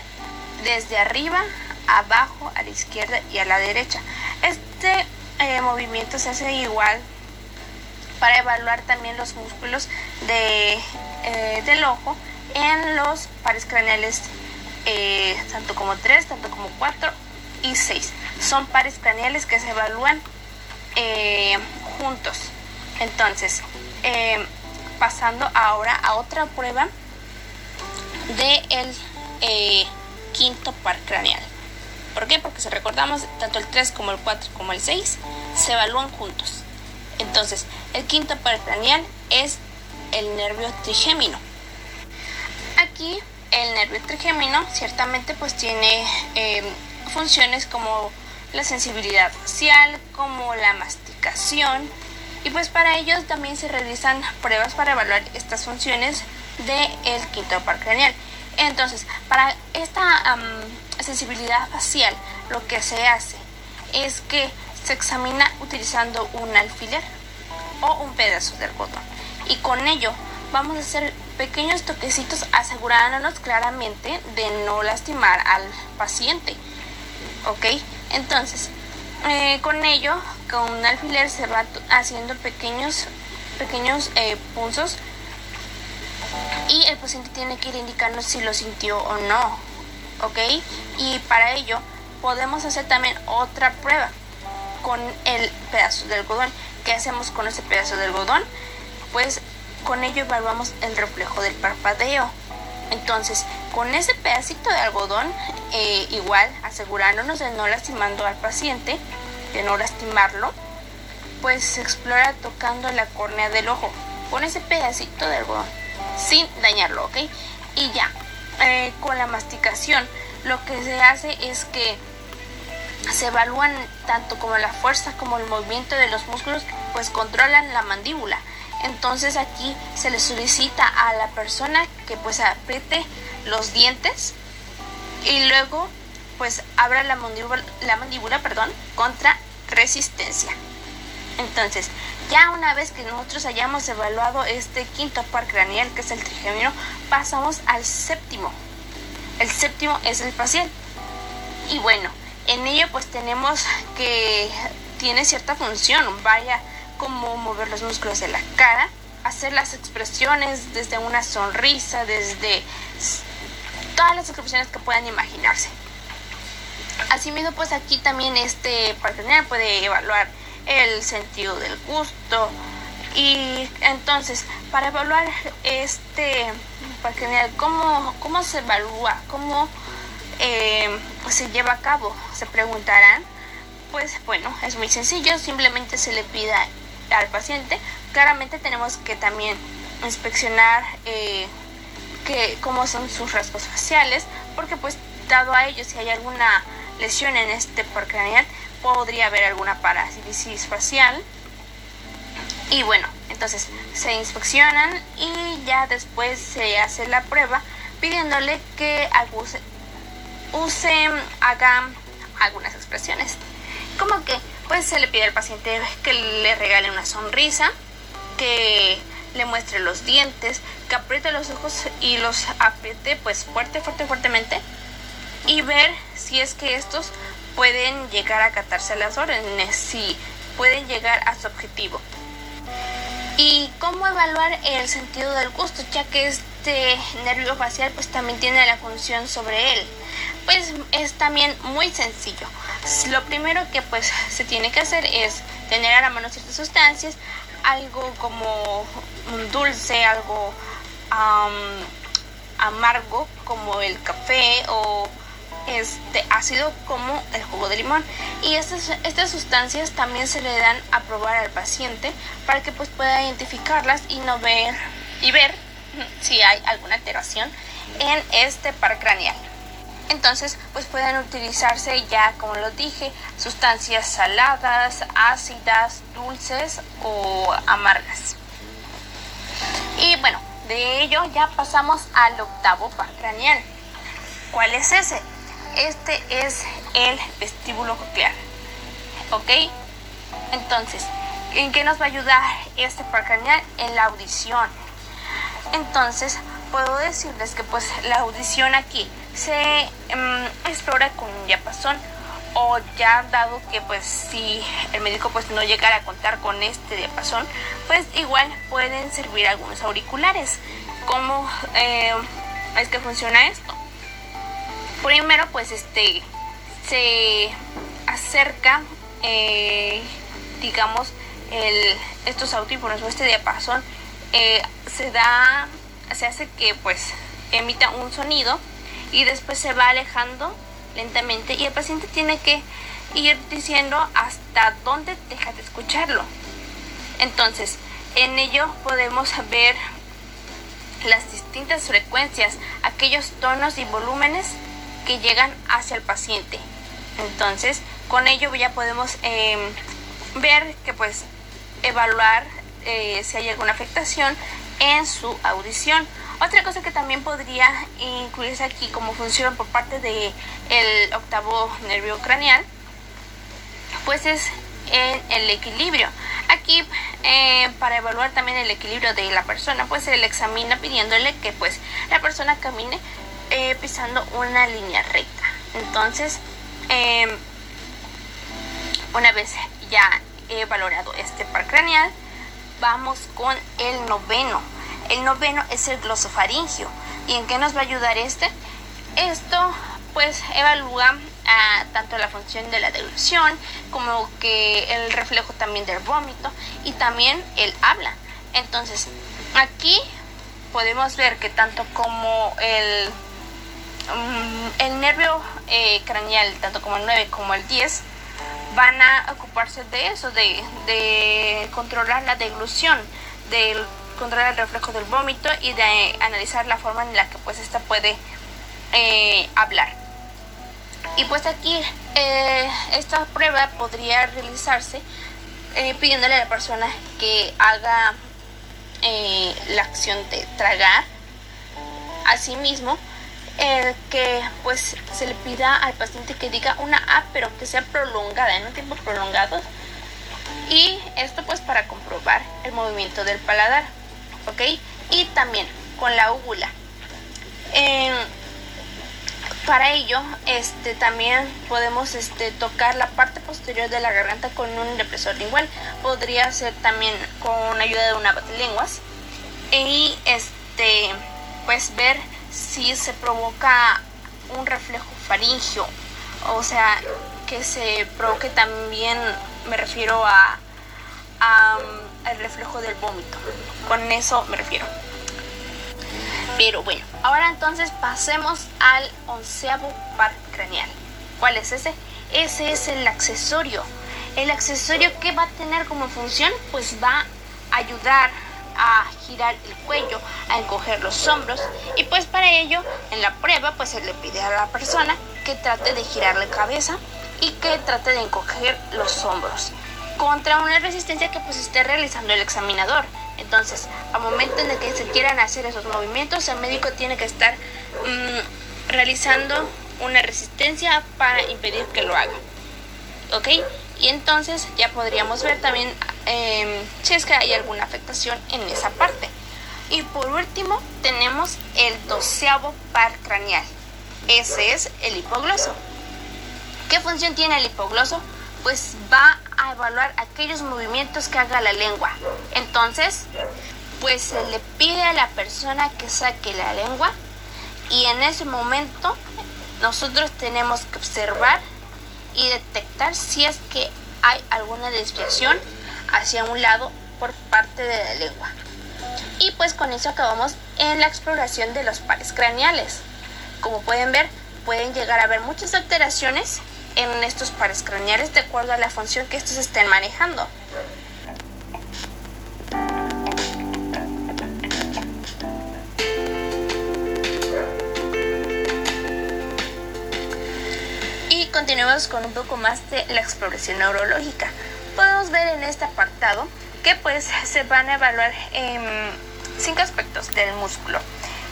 [0.64, 1.42] desde arriba,
[1.88, 4.02] abajo, a la izquierda y a la derecha.
[4.42, 5.06] Este
[5.40, 7.00] eh, movimiento se hace igual
[8.20, 9.88] para evaluar también los músculos
[10.28, 10.74] de,
[11.24, 12.16] eh, del ojo
[12.54, 14.22] en los pares craneales
[14.86, 17.12] eh, tanto como 3, tanto como 4
[17.64, 18.14] y 6.
[18.42, 20.22] Son pares craneales que se evalúan
[20.96, 21.58] eh,
[22.00, 22.38] juntos.
[23.00, 23.62] Entonces,
[24.98, 26.88] pasando ahora a otra prueba
[28.28, 28.96] del
[29.40, 29.88] de
[30.34, 31.42] quinto par craneal.
[32.14, 32.40] ¿Por qué?
[32.40, 35.18] Porque si recordamos, tanto el 3 como el 4 como el 6
[35.56, 36.64] se evalúan juntos.
[37.20, 39.58] Entonces, el quinto par craneal es
[40.12, 41.38] el nervio trigémino.
[42.78, 43.20] Aquí
[43.52, 46.06] el nervio trigémino ciertamente pues tiene
[46.36, 46.64] eh,
[47.14, 48.12] funciones como
[48.54, 51.90] la sensibilidad facial, como la masticación
[52.44, 56.24] y pues para ello también se realizan pruebas para evaluar estas funciones
[56.66, 58.14] del quinto par craneal.
[58.58, 60.38] Entonces, para esta
[61.00, 62.16] sensibilidad facial,
[62.50, 63.36] lo que se hace
[63.94, 64.50] es que
[64.88, 67.02] se examina utilizando un alfiler
[67.82, 69.04] o un pedazo de algodón.
[69.50, 70.14] Y con ello
[70.54, 75.64] vamos a hacer pequeños toquecitos asegurándonos claramente de no lastimar al
[75.98, 76.56] paciente.
[77.48, 77.66] ¿Ok?
[78.12, 78.70] Entonces,
[79.28, 80.16] eh, con ello,
[80.50, 83.08] con un alfiler se va haciendo pequeños,
[83.60, 84.96] pequeños eh, punzos
[86.70, 89.60] y el paciente tiene que ir indicando si lo sintió o no.
[90.24, 90.40] ¿Ok?
[90.98, 91.78] Y para ello
[92.22, 94.12] podemos hacer también otra prueba
[94.88, 96.50] con el pedazo de algodón.
[96.86, 98.42] ¿Qué hacemos con ese pedazo de algodón?
[99.12, 99.42] Pues
[99.84, 102.30] con ello evaluamos el reflejo del parpadeo.
[102.92, 103.44] Entonces,
[103.76, 105.28] con ese pedacito de algodón,
[105.74, 108.98] eh, igual asegurándonos de no lastimando al paciente,
[109.52, 110.54] de no lastimarlo,
[111.42, 113.92] pues se explora tocando la córnea del ojo
[114.32, 115.66] con ese pedacito de algodón,
[116.18, 117.18] sin dañarlo, ¿ok?
[117.76, 118.10] Y ya,
[118.62, 120.08] eh, con la masticación,
[120.46, 121.98] lo que se hace es que
[123.12, 123.74] se evalúan
[124.06, 128.40] tanto como la fuerza como el movimiento de los músculos, pues controlan la mandíbula.
[128.84, 133.06] Entonces aquí se le solicita a la persona que pues apriete
[133.46, 134.34] los dientes
[135.26, 135.88] y luego
[136.38, 139.38] pues abra la mandíbula, la mandíbula perdón, contra
[139.70, 140.52] resistencia.
[141.40, 141.90] Entonces,
[142.32, 146.72] ya una vez que nosotros hayamos evaluado este quinto par craneal, que es el trigémino,
[147.10, 148.52] pasamos al séptimo.
[149.40, 150.68] El séptimo es el facial.
[151.70, 152.10] Y bueno,
[152.48, 154.50] en ello pues tenemos que
[154.98, 156.60] tiene cierta función, vaya
[156.98, 158.90] como mover los músculos de la cara,
[159.24, 162.64] hacer las expresiones desde una sonrisa, desde
[163.96, 165.70] todas las expresiones que puedan imaginarse.
[167.10, 170.28] Asimismo, pues aquí también este partener puede evaluar
[170.66, 172.50] el sentido del gusto
[173.16, 175.26] y entonces para evaluar
[175.64, 176.52] este
[177.02, 179.22] partener, ¿cómo, cómo se evalúa?
[179.30, 179.70] ¿Cómo
[180.40, 180.90] eh,
[181.30, 182.16] se lleva a cabo?
[182.34, 183.24] Se preguntarán.
[183.92, 186.68] Pues bueno, es muy sencillo, simplemente se le pida
[187.10, 187.80] al paciente.
[188.12, 189.58] Claramente tenemos que también
[190.04, 191.48] inspeccionar eh,
[192.26, 194.26] que, cómo son sus rasgos faciales,
[194.56, 194.98] porque pues
[195.30, 196.64] dado a ello si hay alguna
[197.00, 198.46] lesión en este craneal
[198.82, 201.22] podría haber alguna parálisis facial.
[202.70, 207.62] Y bueno, entonces se inspeccionan y ya después se hace la prueba
[208.02, 209.08] pidiéndole que
[210.54, 211.10] use,
[211.42, 211.90] haga
[212.40, 213.36] algunas expresiones.
[214.00, 214.34] Como que
[214.68, 217.72] pues se le pide al paciente que le regale una sonrisa,
[218.38, 219.00] que
[219.36, 224.62] le muestre los dientes, que apriete los ojos y los apriete pues fuerte, fuerte, fuertemente
[225.48, 227.12] y ver si es que estos
[227.56, 230.16] pueden llegar a acatarse las órdenes, si
[230.58, 232.00] pueden llegar a su objetivo.
[233.38, 238.66] Y cómo evaluar el sentido del gusto, ya que este nervio facial pues también tiene
[238.66, 239.88] la función sobre él.
[240.48, 242.48] Pues es también muy sencillo.
[243.10, 247.18] Lo primero que pues se tiene que hacer es tener a la mano ciertas sustancias,
[247.66, 248.86] algo como
[249.34, 250.54] un dulce, algo
[252.60, 255.10] amargo como el café o
[255.68, 258.04] este ácido como el jugo de limón
[258.42, 262.14] y estas, estas sustancias también se le dan a probar al paciente
[262.46, 264.74] para que pues pueda identificarlas y no ver
[265.22, 265.54] y ver
[266.22, 267.52] si hay alguna alteración
[268.00, 269.36] en este par craneal.
[270.10, 278.36] Entonces, pues pueden utilizarse ya, como lo dije, sustancias saladas, ácidas, dulces o amargas.
[280.00, 283.62] Y bueno, de ello ya pasamos al octavo par craneal.
[284.52, 285.22] ¿Cuál es ese?
[285.76, 288.32] Este es el vestíbulo coclear.
[289.32, 289.50] ¿Ok?
[290.54, 291.04] Entonces,
[291.54, 292.44] ¿en qué nos va a ayudar
[292.78, 293.62] este par craneal?
[293.78, 294.70] En la audición.
[295.74, 296.38] Entonces,
[296.72, 301.96] puedo decirles que pues la audición aquí se em, explora con un diapasón
[302.56, 304.62] o ya dado que pues si
[304.94, 307.46] el médico pues no llegara a contar con este diapasón
[307.86, 310.60] pues igual pueden servir algunos auriculares
[311.08, 312.14] ¿cómo eh,
[312.80, 313.74] es que funciona esto?
[315.04, 316.22] Primero, pues este
[316.88, 317.50] se
[318.06, 318.82] acerca,
[319.24, 320.02] eh,
[320.62, 321.12] digamos,
[321.52, 323.84] el, estos audífonos o este diapasón
[324.34, 324.62] eh,
[324.96, 325.68] se da,
[326.14, 327.14] se hace que pues
[327.52, 328.60] emita un sonido
[329.12, 330.56] y después se va alejando
[330.96, 332.62] lentamente y el paciente tiene que
[333.14, 336.24] ir diciendo hasta dónde deja de escucharlo.
[337.20, 337.78] Entonces,
[338.16, 339.76] en ello podemos ver
[341.06, 344.48] las distintas frecuencias, aquellos tonos y volúmenes
[345.06, 346.60] que llegan hacia el paciente.
[347.20, 349.60] Entonces, con ello ya podemos em,
[350.36, 351.24] ver que pues
[351.84, 352.46] evaluar
[352.86, 354.36] eh, si hay alguna afectación
[354.80, 356.08] en su audición.
[356.40, 357.68] Otra cosa que también podría
[358.00, 360.32] incluirse aquí como función por parte del
[360.70, 362.64] el octavo nervio craneal,
[364.06, 364.52] pues es
[364.92, 366.08] en el equilibrio.
[366.50, 366.84] Aquí
[367.24, 371.52] eh, para evaluar también el equilibrio de la persona, pues se le examina pidiéndole que
[371.54, 371.80] pues
[372.10, 373.00] la persona camine
[373.50, 375.44] eh, pisando una línea recta.
[375.74, 376.40] Entonces,
[376.90, 377.30] em,
[379.14, 379.54] una vez
[379.90, 382.12] ya he valorado este par craneal,
[382.80, 384.62] vamos con el noveno.
[385.10, 386.88] El noveno es el glosofaringio.
[387.28, 388.50] ¿Y en qué nos va a ayudar este?
[389.16, 389.74] Esto
[390.14, 393.58] pues evalúa ah, tanto la función de la deducción
[393.92, 396.52] como que el reflejo también del vómito
[396.84, 398.14] y también el habla.
[398.54, 399.08] Entonces,
[399.56, 400.00] aquí
[400.74, 407.28] podemos ver que tanto como el, mm, el nervio eh, craneal, tanto como el 9
[407.30, 408.02] como el 10,
[408.76, 413.00] van a ocuparse de eso, de, controlar la deglución,
[413.50, 413.76] de
[414.18, 417.80] controlar el reflejo del vómito y de analizar la forma en la que pues esta
[417.80, 418.16] puede
[418.94, 419.90] eh, hablar.
[421.16, 421.80] Y pues aquí
[422.16, 425.02] eh, esta prueba podría realizarse
[425.76, 426.88] eh, pidiéndole a la persona
[427.20, 428.14] que haga
[429.70, 431.06] la acción de tragar.
[432.26, 432.98] Asimismo,
[433.58, 437.84] el que pues se le pida al paciente que diga una A pero que sea
[437.84, 439.62] prolongada, en un tiempo prolongado.
[440.70, 443.86] Y esto pues para comprobar el movimiento del paladar,
[444.48, 444.62] ¿ok?
[445.12, 445.68] Y también
[446.00, 446.70] con la úvula.
[449.66, 454.98] para ello, este, también podemos este, tocar la parte posterior de la garganta con un
[454.98, 455.68] depresor lingual.
[456.02, 459.02] Podría ser también con ayuda de una lenguas
[459.72, 461.12] Y este,
[461.66, 462.18] pues ver
[462.52, 464.02] si se provoca
[464.58, 465.86] un reflejo faringio,
[466.56, 466.98] o sea,
[467.48, 469.18] que se provoque también,
[469.70, 470.58] me refiero a,
[472.32, 473.38] el reflejo del vómito.
[473.88, 474.86] Con eso me refiero.
[476.58, 480.90] Pero bueno, ahora entonces pasemos al onceavo par craneal.
[481.40, 481.94] ¿Cuál es ese?
[482.34, 483.84] Ese es el accesorio.
[484.36, 487.26] El accesorio que va a tener como función, pues va
[487.72, 488.32] a ayudar
[488.76, 490.20] a girar el cuello,
[490.50, 491.60] a encoger los hombros
[491.96, 495.56] y pues para ello en la prueba pues se le pide a la persona que
[495.56, 496.98] trate de girar la cabeza
[497.42, 499.72] y que trate de encoger los hombros
[500.18, 503.06] contra una resistencia que pues esté realizando el examinador.
[503.38, 507.26] Entonces, al momento en el que se quieran hacer esos movimientos, el médico tiene que
[507.26, 509.70] estar mm, realizando
[510.02, 512.34] una resistencia para impedir que lo haga.
[513.34, 513.48] ¿Ok?
[514.00, 515.92] Y entonces ya podríamos ver también
[516.30, 516.68] Em,
[517.04, 519.30] si es que hay alguna afectación en esa parte.
[519.90, 523.64] Y por último tenemos el doceavo par craneal.
[524.28, 525.74] Ese es el hipogloso.
[526.90, 528.22] ¿Qué función tiene el hipogloso?
[528.68, 532.12] Pues va a evaluar aquellos movimientos que haga la lengua.
[532.54, 533.24] Entonces,
[534.02, 537.14] pues se le pide a la persona que saque la lengua
[537.90, 539.16] y en ese momento
[539.82, 541.62] nosotros tenemos que observar
[542.36, 543.90] y detectar si es que
[544.22, 545.58] hay alguna desviación
[546.12, 546.92] hacia un lado
[547.22, 548.50] por parte de la lengua.
[549.40, 553.00] Y pues con eso acabamos en la exploración de los pares craneales.
[553.62, 554.28] Como pueden ver,
[554.66, 556.60] pueden llegar a haber muchas alteraciones
[556.98, 560.48] en estos pares craneales de acuerdo a la función que estos estén manejando.
[571.30, 574.50] Y continuemos con un poco más de la exploración neurológica
[574.98, 576.48] podemos ver en este apartado
[576.84, 578.34] que pues se van a evaluar
[579.60, 581.00] cinco aspectos del músculo,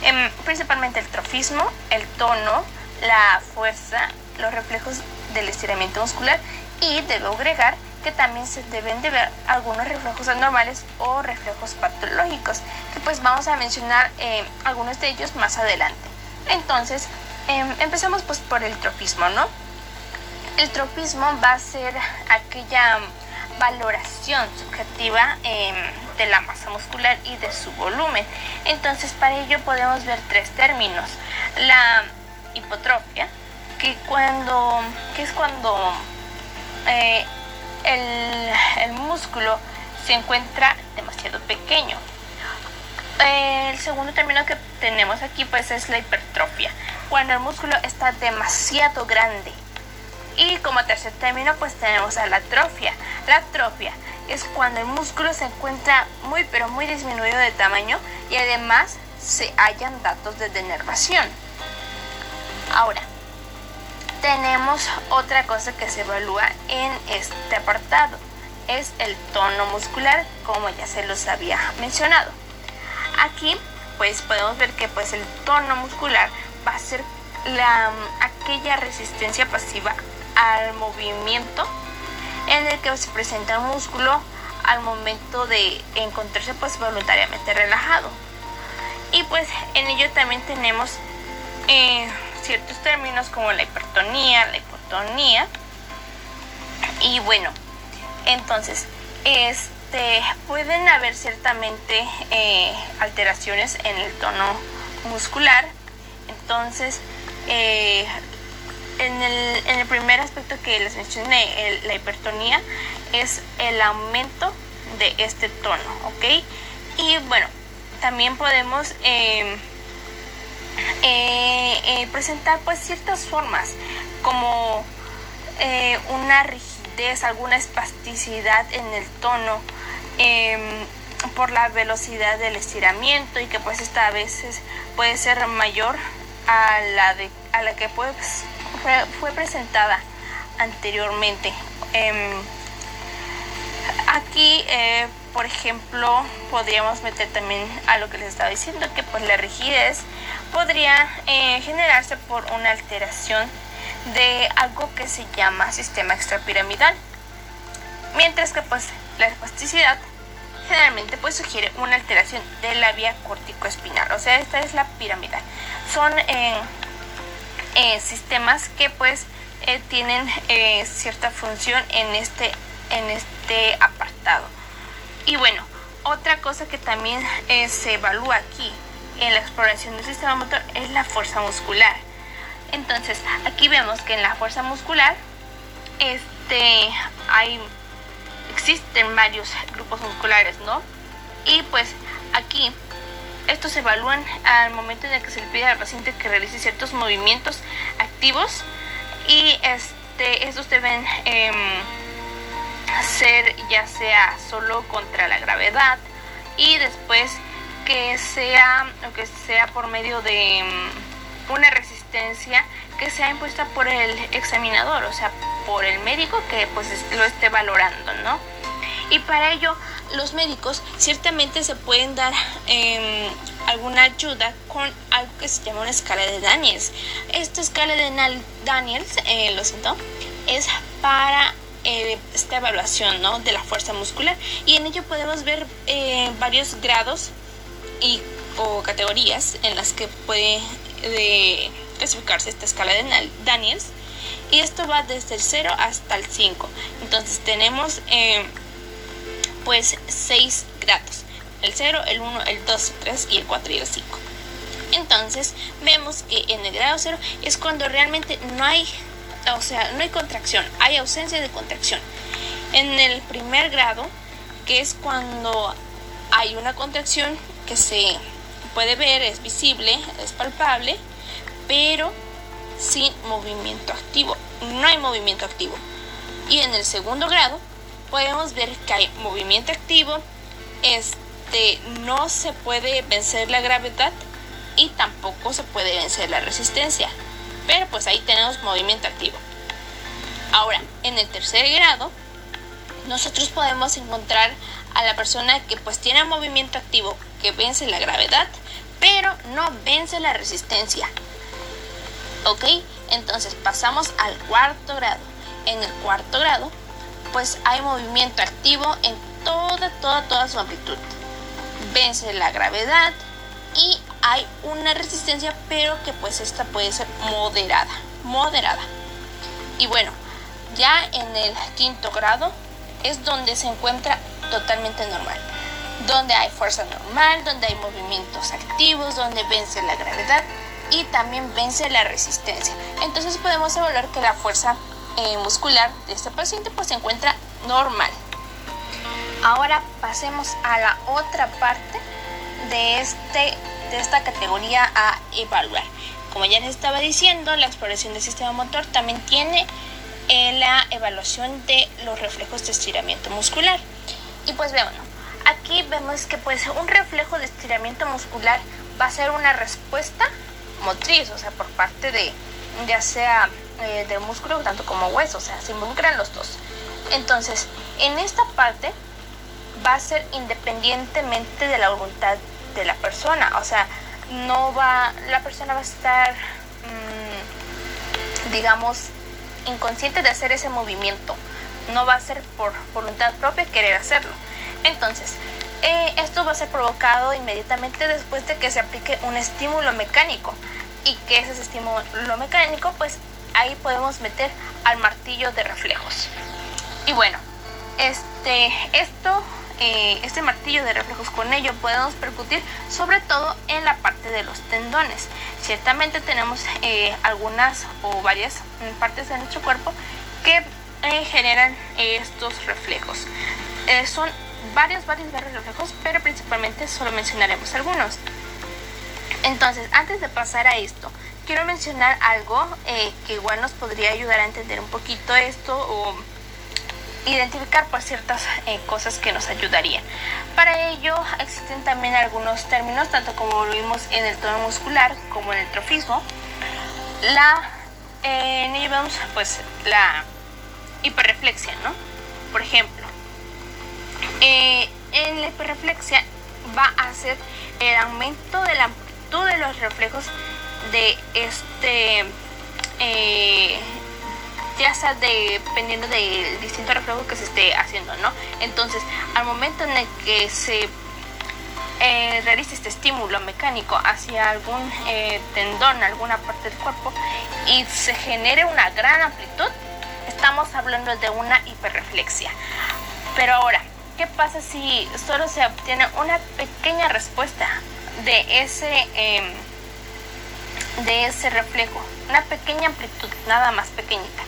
[0.02, 2.66] em, principalmente el trofismo, el tono,
[3.02, 4.98] la fuerza, los reflejos
[5.36, 6.40] del estiramiento muscular
[6.82, 12.62] y debo agregar que también se deben de ver algunos reflejos anormales o reflejos patológicos,
[12.94, 16.08] que pues vamos a mencionar eh, algunos de ellos más adelante.
[16.50, 17.08] Entonces,
[17.48, 19.48] em, empecemos pues por el trofismo, ¿no?
[20.58, 21.96] El tropismo va a ser
[22.30, 23.00] aquella
[23.60, 25.76] valoración subjetiva em,
[26.18, 28.24] de la masa muscular y de su volumen.
[28.66, 31.10] Entonces, para ello podemos ver tres términos.
[31.58, 32.04] La
[32.54, 33.28] hipotrofia,
[33.80, 34.82] que, cuando,
[35.16, 35.94] que es cuando
[36.88, 37.26] eh,
[37.84, 39.58] el, músculo
[40.06, 41.98] se encuentra demasiado pequeño.
[43.20, 46.72] el segundo término que tenemos aquí pues es la hipertrofia,
[47.10, 49.54] cuando el músculo está demasiado grande.
[50.38, 52.94] Y como tercer término pues tenemos a la atrofia.
[53.28, 53.94] La atrofia
[54.28, 58.00] es cuando el músculo se encuentra muy pero muy disminuido de tamaño
[58.30, 61.26] y además se hallan datos de denervación.
[62.74, 63.02] Ahora,
[64.26, 68.18] tenemos otra cosa que se evalúa en este apartado.
[68.68, 72.32] Es el tono muscular, como ya se los había mencionado.
[73.20, 73.56] Aquí,
[74.00, 76.28] pues podemos ver que pues el tono muscular
[76.68, 77.04] va a ser
[77.54, 79.94] la, aquella resistencia pasiva
[80.36, 81.68] al movimiento
[82.48, 84.20] en el que se presenta un músculo
[84.64, 88.10] al momento de encontrarse pues voluntariamente relajado.
[89.12, 90.94] Y pues en ello también tenemos
[91.68, 92.10] eh,
[92.46, 95.48] ciertos términos como la hipertonía, la hipotonía.
[97.02, 97.50] Y bueno,
[98.26, 98.86] entonces,
[99.24, 104.60] este, pueden haber ciertamente eh, alteraciones en el tono
[105.10, 105.66] muscular.
[106.28, 107.00] Entonces,
[107.48, 108.06] eh,
[109.00, 112.62] en, el, primer aspecto que les mencioné, la hipertonía,
[113.14, 114.54] es el aumento
[115.00, 116.44] de este tono, ¿ok?
[116.98, 117.48] Y bueno,
[118.02, 118.94] también podemos...
[119.04, 119.58] Eh,
[121.04, 123.74] eh, eh, presentar pues ciertas formas
[124.22, 124.84] como
[125.60, 129.60] eh, una rigidez, alguna espasticidad en el tono
[130.18, 130.62] em,
[131.36, 134.62] por la velocidad del estiramiento y que pues esta a veces
[134.96, 135.96] puede ser mayor
[136.48, 138.44] a la, de, a la que pues,
[139.20, 140.00] fue, presentada
[140.60, 141.54] anteriormente.
[141.94, 142.32] Em,
[144.08, 144.66] aquí
[145.36, 150.00] por ejemplo, podríamos meter también a lo que les estaba diciendo, que pues la rigidez
[150.54, 153.50] podría eh, generarse por una alteración
[154.14, 156.96] de algo que se llama sistema extrapiramidal.
[158.16, 158.88] Mientras que pues
[159.20, 159.98] la espasticidad
[160.70, 165.42] generalmente pues sugiere una alteración de la vía corticoespinal, o sea, esta es la piramidal.
[165.94, 166.62] Son eh,
[167.76, 169.26] eh, sistemas que pues
[169.90, 170.30] tienen
[170.86, 172.52] cierta función en este,
[172.92, 174.55] en este apartado.
[175.26, 175.64] Y bueno,
[176.04, 178.72] otra cosa que también eh, se evalúa aquí
[179.20, 181.96] en la exploración del sistema motor es la fuerza muscular.
[182.72, 185.16] Entonces, aquí vemos que en la fuerza muscular
[186.00, 186.90] este,
[187.30, 187.60] hay,
[188.54, 190.82] existen varios grupos musculares, ¿no?
[191.46, 191.90] Y pues
[192.34, 192.72] aquí
[193.48, 196.60] estos se evalúan al momento en el que se le pide al paciente que realice
[196.60, 197.60] ciertos movimientos
[197.98, 198.64] activos
[199.28, 201.04] y este, estos deben...
[201.26, 201.52] Eh,
[203.04, 205.98] ser ya sea solo contra la gravedad
[206.58, 207.32] y después
[207.86, 212.66] que sea que sea por medio de mm, una resistencia
[212.98, 215.32] que sea impuesta por el examinador, o sea,
[215.66, 218.40] por el médico que pues lo esté valorando, ¿no?
[219.10, 219.76] Y para ello
[220.16, 222.34] los médicos ciertamente se pueden dar
[222.68, 223.30] em,
[223.68, 226.92] alguna ayuda con algo que se llama una escala de Daniels.
[227.34, 229.96] Esta escala de Daniels, eh, lo siento,
[230.48, 230.68] es
[231.02, 231.54] para
[231.86, 233.40] eh, esta evaluación ¿no?
[233.40, 234.36] de la fuerza muscular.
[234.66, 237.30] Y en ello podemos ver eh, varios grados
[238.02, 238.22] y,
[238.58, 240.60] o categorías en las que puede
[241.02, 243.86] de, clasificarse esta escala de Daniels.
[244.52, 246.70] Y esto va desde el 0 hasta el 5
[247.02, 248.46] entonces tenemos eh,
[249.64, 251.24] pues 6 grados.
[251.62, 254.20] El 0, el 1, el 2, el 3 y el 4 y el 5
[254.92, 258.88] entonces vemos que en el grado 0 es cuando realmente no hay
[259.54, 262.00] o sea, no hay contracción, hay ausencia de contracción.
[262.74, 264.06] En el primer grado,
[264.66, 265.74] que es cuando
[266.32, 267.38] hay una contracción
[267.68, 268.18] que se
[268.74, 270.98] puede ver, es visible, es palpable,
[271.68, 272.12] pero
[272.78, 274.36] sin movimiento activo.
[274.74, 275.76] No hay movimiento activo.
[276.50, 277.60] Y en el segundo grado
[278.10, 280.18] podemos ver que hay movimiento activo,
[280.84, 284.12] este no se puede vencer la gravedad
[284.76, 287.10] y tampoco se puede vencer la resistencia.
[287.68, 289.38] Pero pues ahí tenemos movimiento activo.
[290.52, 292.12] Ahora, en el tercer grado,
[293.08, 294.52] nosotros podemos encontrar
[294.94, 298.48] a la persona que pues tiene movimiento activo, que vence la gravedad,
[299.00, 301.08] pero no vence la resistencia.
[302.46, 302.64] ¿Ok?
[303.12, 305.20] Entonces pasamos al cuarto grado.
[305.66, 306.72] En el cuarto grado,
[307.34, 310.98] pues hay movimiento activo en toda, toda, toda su amplitud.
[311.94, 313.14] Vence la gravedad
[313.76, 318.82] y hay una resistencia, pero que pues esta puede ser moderada, moderada.
[319.78, 320.12] Y bueno,
[320.76, 322.52] ya en el quinto grado
[323.04, 324.18] es donde se encuentra
[324.50, 325.40] totalmente normal,
[326.08, 330.44] donde hay fuerza normal, donde hay movimientos activos, donde vence la gravedad
[330.90, 332.74] y también vence la resistencia.
[333.04, 334.76] Entonces podemos evaluar que la fuerza
[335.18, 337.36] eh, muscular de este paciente pues se encuentra
[337.68, 338.10] normal.
[339.44, 342.00] Ahora pasemos a la otra parte
[342.72, 343.56] de, este,
[343.92, 345.84] de esta categoría a evaluar.
[346.34, 349.66] Como ya les estaba diciendo, la exploración del sistema motor también tiene
[350.28, 353.80] eh, la evaluación de los reflejos de estiramiento muscular.
[354.46, 354.94] Y pues veamos,
[355.46, 358.60] aquí vemos que pues un reflejo de estiramiento muscular
[359.00, 360.26] va a ser una respuesta
[360.84, 362.32] motriz, o sea, por parte de
[362.88, 363.50] ya sea
[363.82, 366.58] eh, de músculo tanto como hueso, o sea, se involucran los dos.
[367.12, 367.68] Entonces,
[368.00, 368.92] en esta parte
[369.86, 372.38] va a ser independientemente de la voluntad
[372.76, 373.88] de la persona, o sea,
[374.48, 379.10] no va, la persona va a estar, mm, digamos,
[379.68, 381.36] inconsciente de hacer ese movimiento,
[381.94, 384.32] no va a ser por voluntad propia querer hacerlo.
[384.84, 385.36] Entonces,
[385.82, 390.54] eh, esto va a ser provocado inmediatamente después de que se aplique un estímulo mecánico
[391.04, 393.18] y que ese estímulo mecánico, pues
[393.54, 394.50] ahí podemos meter
[394.84, 396.28] al martillo de reflejos.
[397.06, 397.38] Y bueno,
[397.98, 399.44] este, esto,
[399.80, 404.44] eh, este martillo de reflejos con ello podemos percutir sobre todo en la parte de
[404.44, 405.28] los tendones.
[405.62, 408.62] Ciertamente tenemos eh, algunas o varias
[409.00, 409.94] partes de nuestro cuerpo
[410.44, 410.64] que
[411.26, 413.28] generan estos reflejos.
[414.08, 414.28] son
[414.74, 418.18] varios, varios, varios reflejos, pero principalmente solo mencionaremos algunos.
[419.44, 421.12] Entonces, antes de pasar a esto,
[421.46, 426.16] quiero mencionar algo eh, que igual nos podría ayudar a entender un poquito esto o
[427.26, 430.04] identificar por ciertas eh, cosas que nos ayudarían.
[430.56, 435.54] Para ello existen también algunos términos, tanto como lo vimos en el tono muscular como
[435.54, 436.22] en el trofismo.
[437.34, 437.70] La,
[438.24, 438.92] eh, en ello
[439.34, 440.24] pues la
[441.04, 441.94] hiperreflexia, ¿no?
[442.52, 443.06] Por ejemplo,
[444.42, 446.24] eh, en la hiperreflexia
[446.78, 447.38] va a ser
[447.80, 450.26] el aumento de la amplitud de los reflejos
[450.92, 452.26] de este
[455.20, 458.32] dependiendo del distinto reflejo que se esté haciendo, ¿no?
[458.62, 459.02] Entonces,
[459.36, 460.88] al momento en el que se
[462.00, 467.14] eh, realice este estímulo mecánico hacia algún eh, tendón, alguna parte del cuerpo,
[467.68, 469.70] y se genere una gran amplitud,
[470.28, 472.52] estamos hablando de una hiperreflexia.
[473.36, 473.82] Pero ahora,
[474.18, 477.68] ¿Qué pasa si solo se obtiene una pequeña respuesta
[478.24, 479.44] de ese, em,
[481.04, 482.02] de ese reflejo?
[482.30, 484.44] Una pequeña amplitud, nada más pequeñita.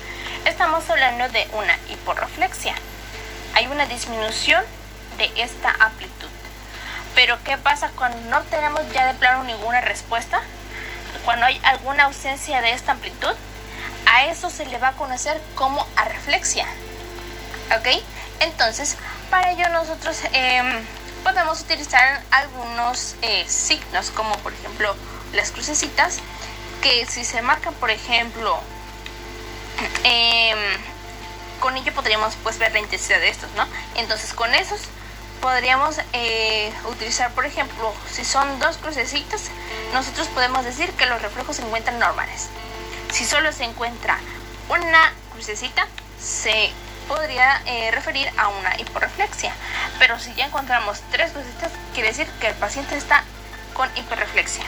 [0.45, 2.75] Estamos hablando de una hiporreflexia.
[3.53, 4.63] Hay una disminución
[5.17, 6.27] de esta amplitud.
[7.15, 10.41] Pero ¿qué pasa cuando no tenemos ya de plano ninguna respuesta?
[11.25, 13.33] Cuando hay alguna ausencia de esta amplitud,
[14.05, 16.65] a eso se le va a conocer como arreflexia.
[17.77, 17.87] ¿Ok?
[18.39, 18.95] Entonces,
[19.29, 20.85] para ello nosotros em,
[21.23, 24.95] podemos utilizar algunos eh, signos, como por ejemplo
[25.33, 26.19] las crucecitas,
[26.81, 28.61] que si se marcan, por ejemplo,
[30.03, 30.57] em,
[31.59, 33.65] con ello podríamos pues ver la intensidad de estos, ¿no?
[33.95, 34.81] Entonces con esos
[35.41, 39.49] podríamos eh, utilizar, por ejemplo, si son dos crucecitas,
[39.93, 42.49] nosotros podemos decir que los reflejos se encuentran normales.
[43.11, 44.19] Si solo se encuentra
[44.69, 45.87] una crucecita,
[46.19, 46.71] se
[47.07, 49.53] podría eh, referir a una hiporreflexia.
[49.99, 53.23] Pero si ya encontramos tres cositas, quiere decir que el paciente está
[53.73, 54.63] con hiperreflexia.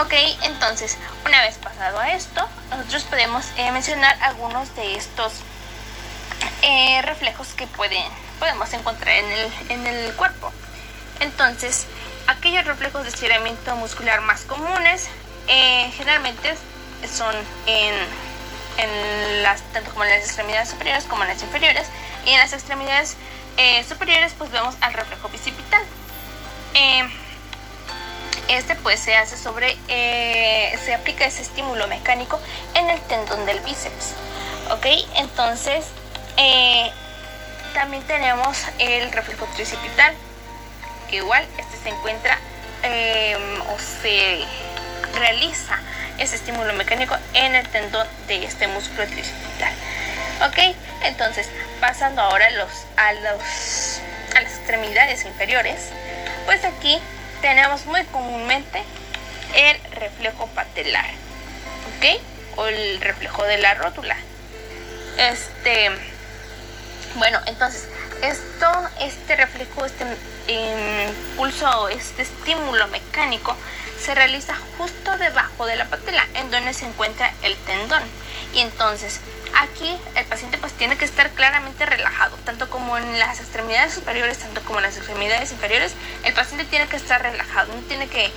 [0.00, 0.96] Ok, entonces,
[1.26, 5.32] una vez pasado a esto, nosotros podemos eh, mencionar algunos de estos
[6.62, 8.02] eh, reflejos que pueden,
[8.38, 10.52] podemos encontrar en el, en el cuerpo.
[11.20, 11.86] Entonces,
[12.26, 15.08] aquellos reflejos de estiramiento muscular más comunes
[15.96, 16.54] generalmente
[17.06, 17.34] son
[17.66, 17.94] en
[18.80, 21.86] en las, tanto como en las extremidades superiores como en las inferiores.
[22.26, 23.16] Y en las extremidades
[23.56, 25.82] eh, superiores pues vemos al reflejo bicipital.
[28.48, 32.40] Eh, este pues se hace sobre, eh, se aplica ese estímulo mecánico
[32.74, 34.14] en el tendón del bíceps.
[34.70, 34.86] ¿Ok?
[35.16, 35.84] Entonces
[37.74, 40.14] también tenemos el reflejo tricipital,
[41.08, 42.38] que igual este se encuentra
[43.68, 44.44] o se
[45.18, 45.78] realiza
[46.18, 49.72] ese estímulo mecánico en el tendón de este músculo tricipital.
[50.46, 51.48] Ok, entonces
[51.80, 54.00] pasando ahora a, los, a, los,
[54.34, 55.90] a las extremidades inferiores,
[56.46, 56.98] pues aquí
[57.40, 58.82] tenemos muy comúnmente
[59.54, 61.10] el reflejo patelar,
[61.96, 62.20] ok,
[62.56, 64.16] o el reflejo de la rótula.
[65.16, 65.90] Este,
[67.16, 67.88] bueno, entonces
[68.22, 68.66] esto,
[69.00, 70.04] este reflejo, este
[70.48, 73.56] impulso, este estímulo mecánico
[74.00, 78.02] se realiza justo debajo de la patela, en donde se encuentra el tendón.
[78.54, 79.20] Y entonces
[79.58, 84.38] aquí el paciente pues tiene que estar claramente relajado, tanto como en las extremidades superiores,
[84.38, 85.94] tanto como en las extremidades inferiores,
[86.24, 88.32] el paciente tiene que estar relajado, no tiene que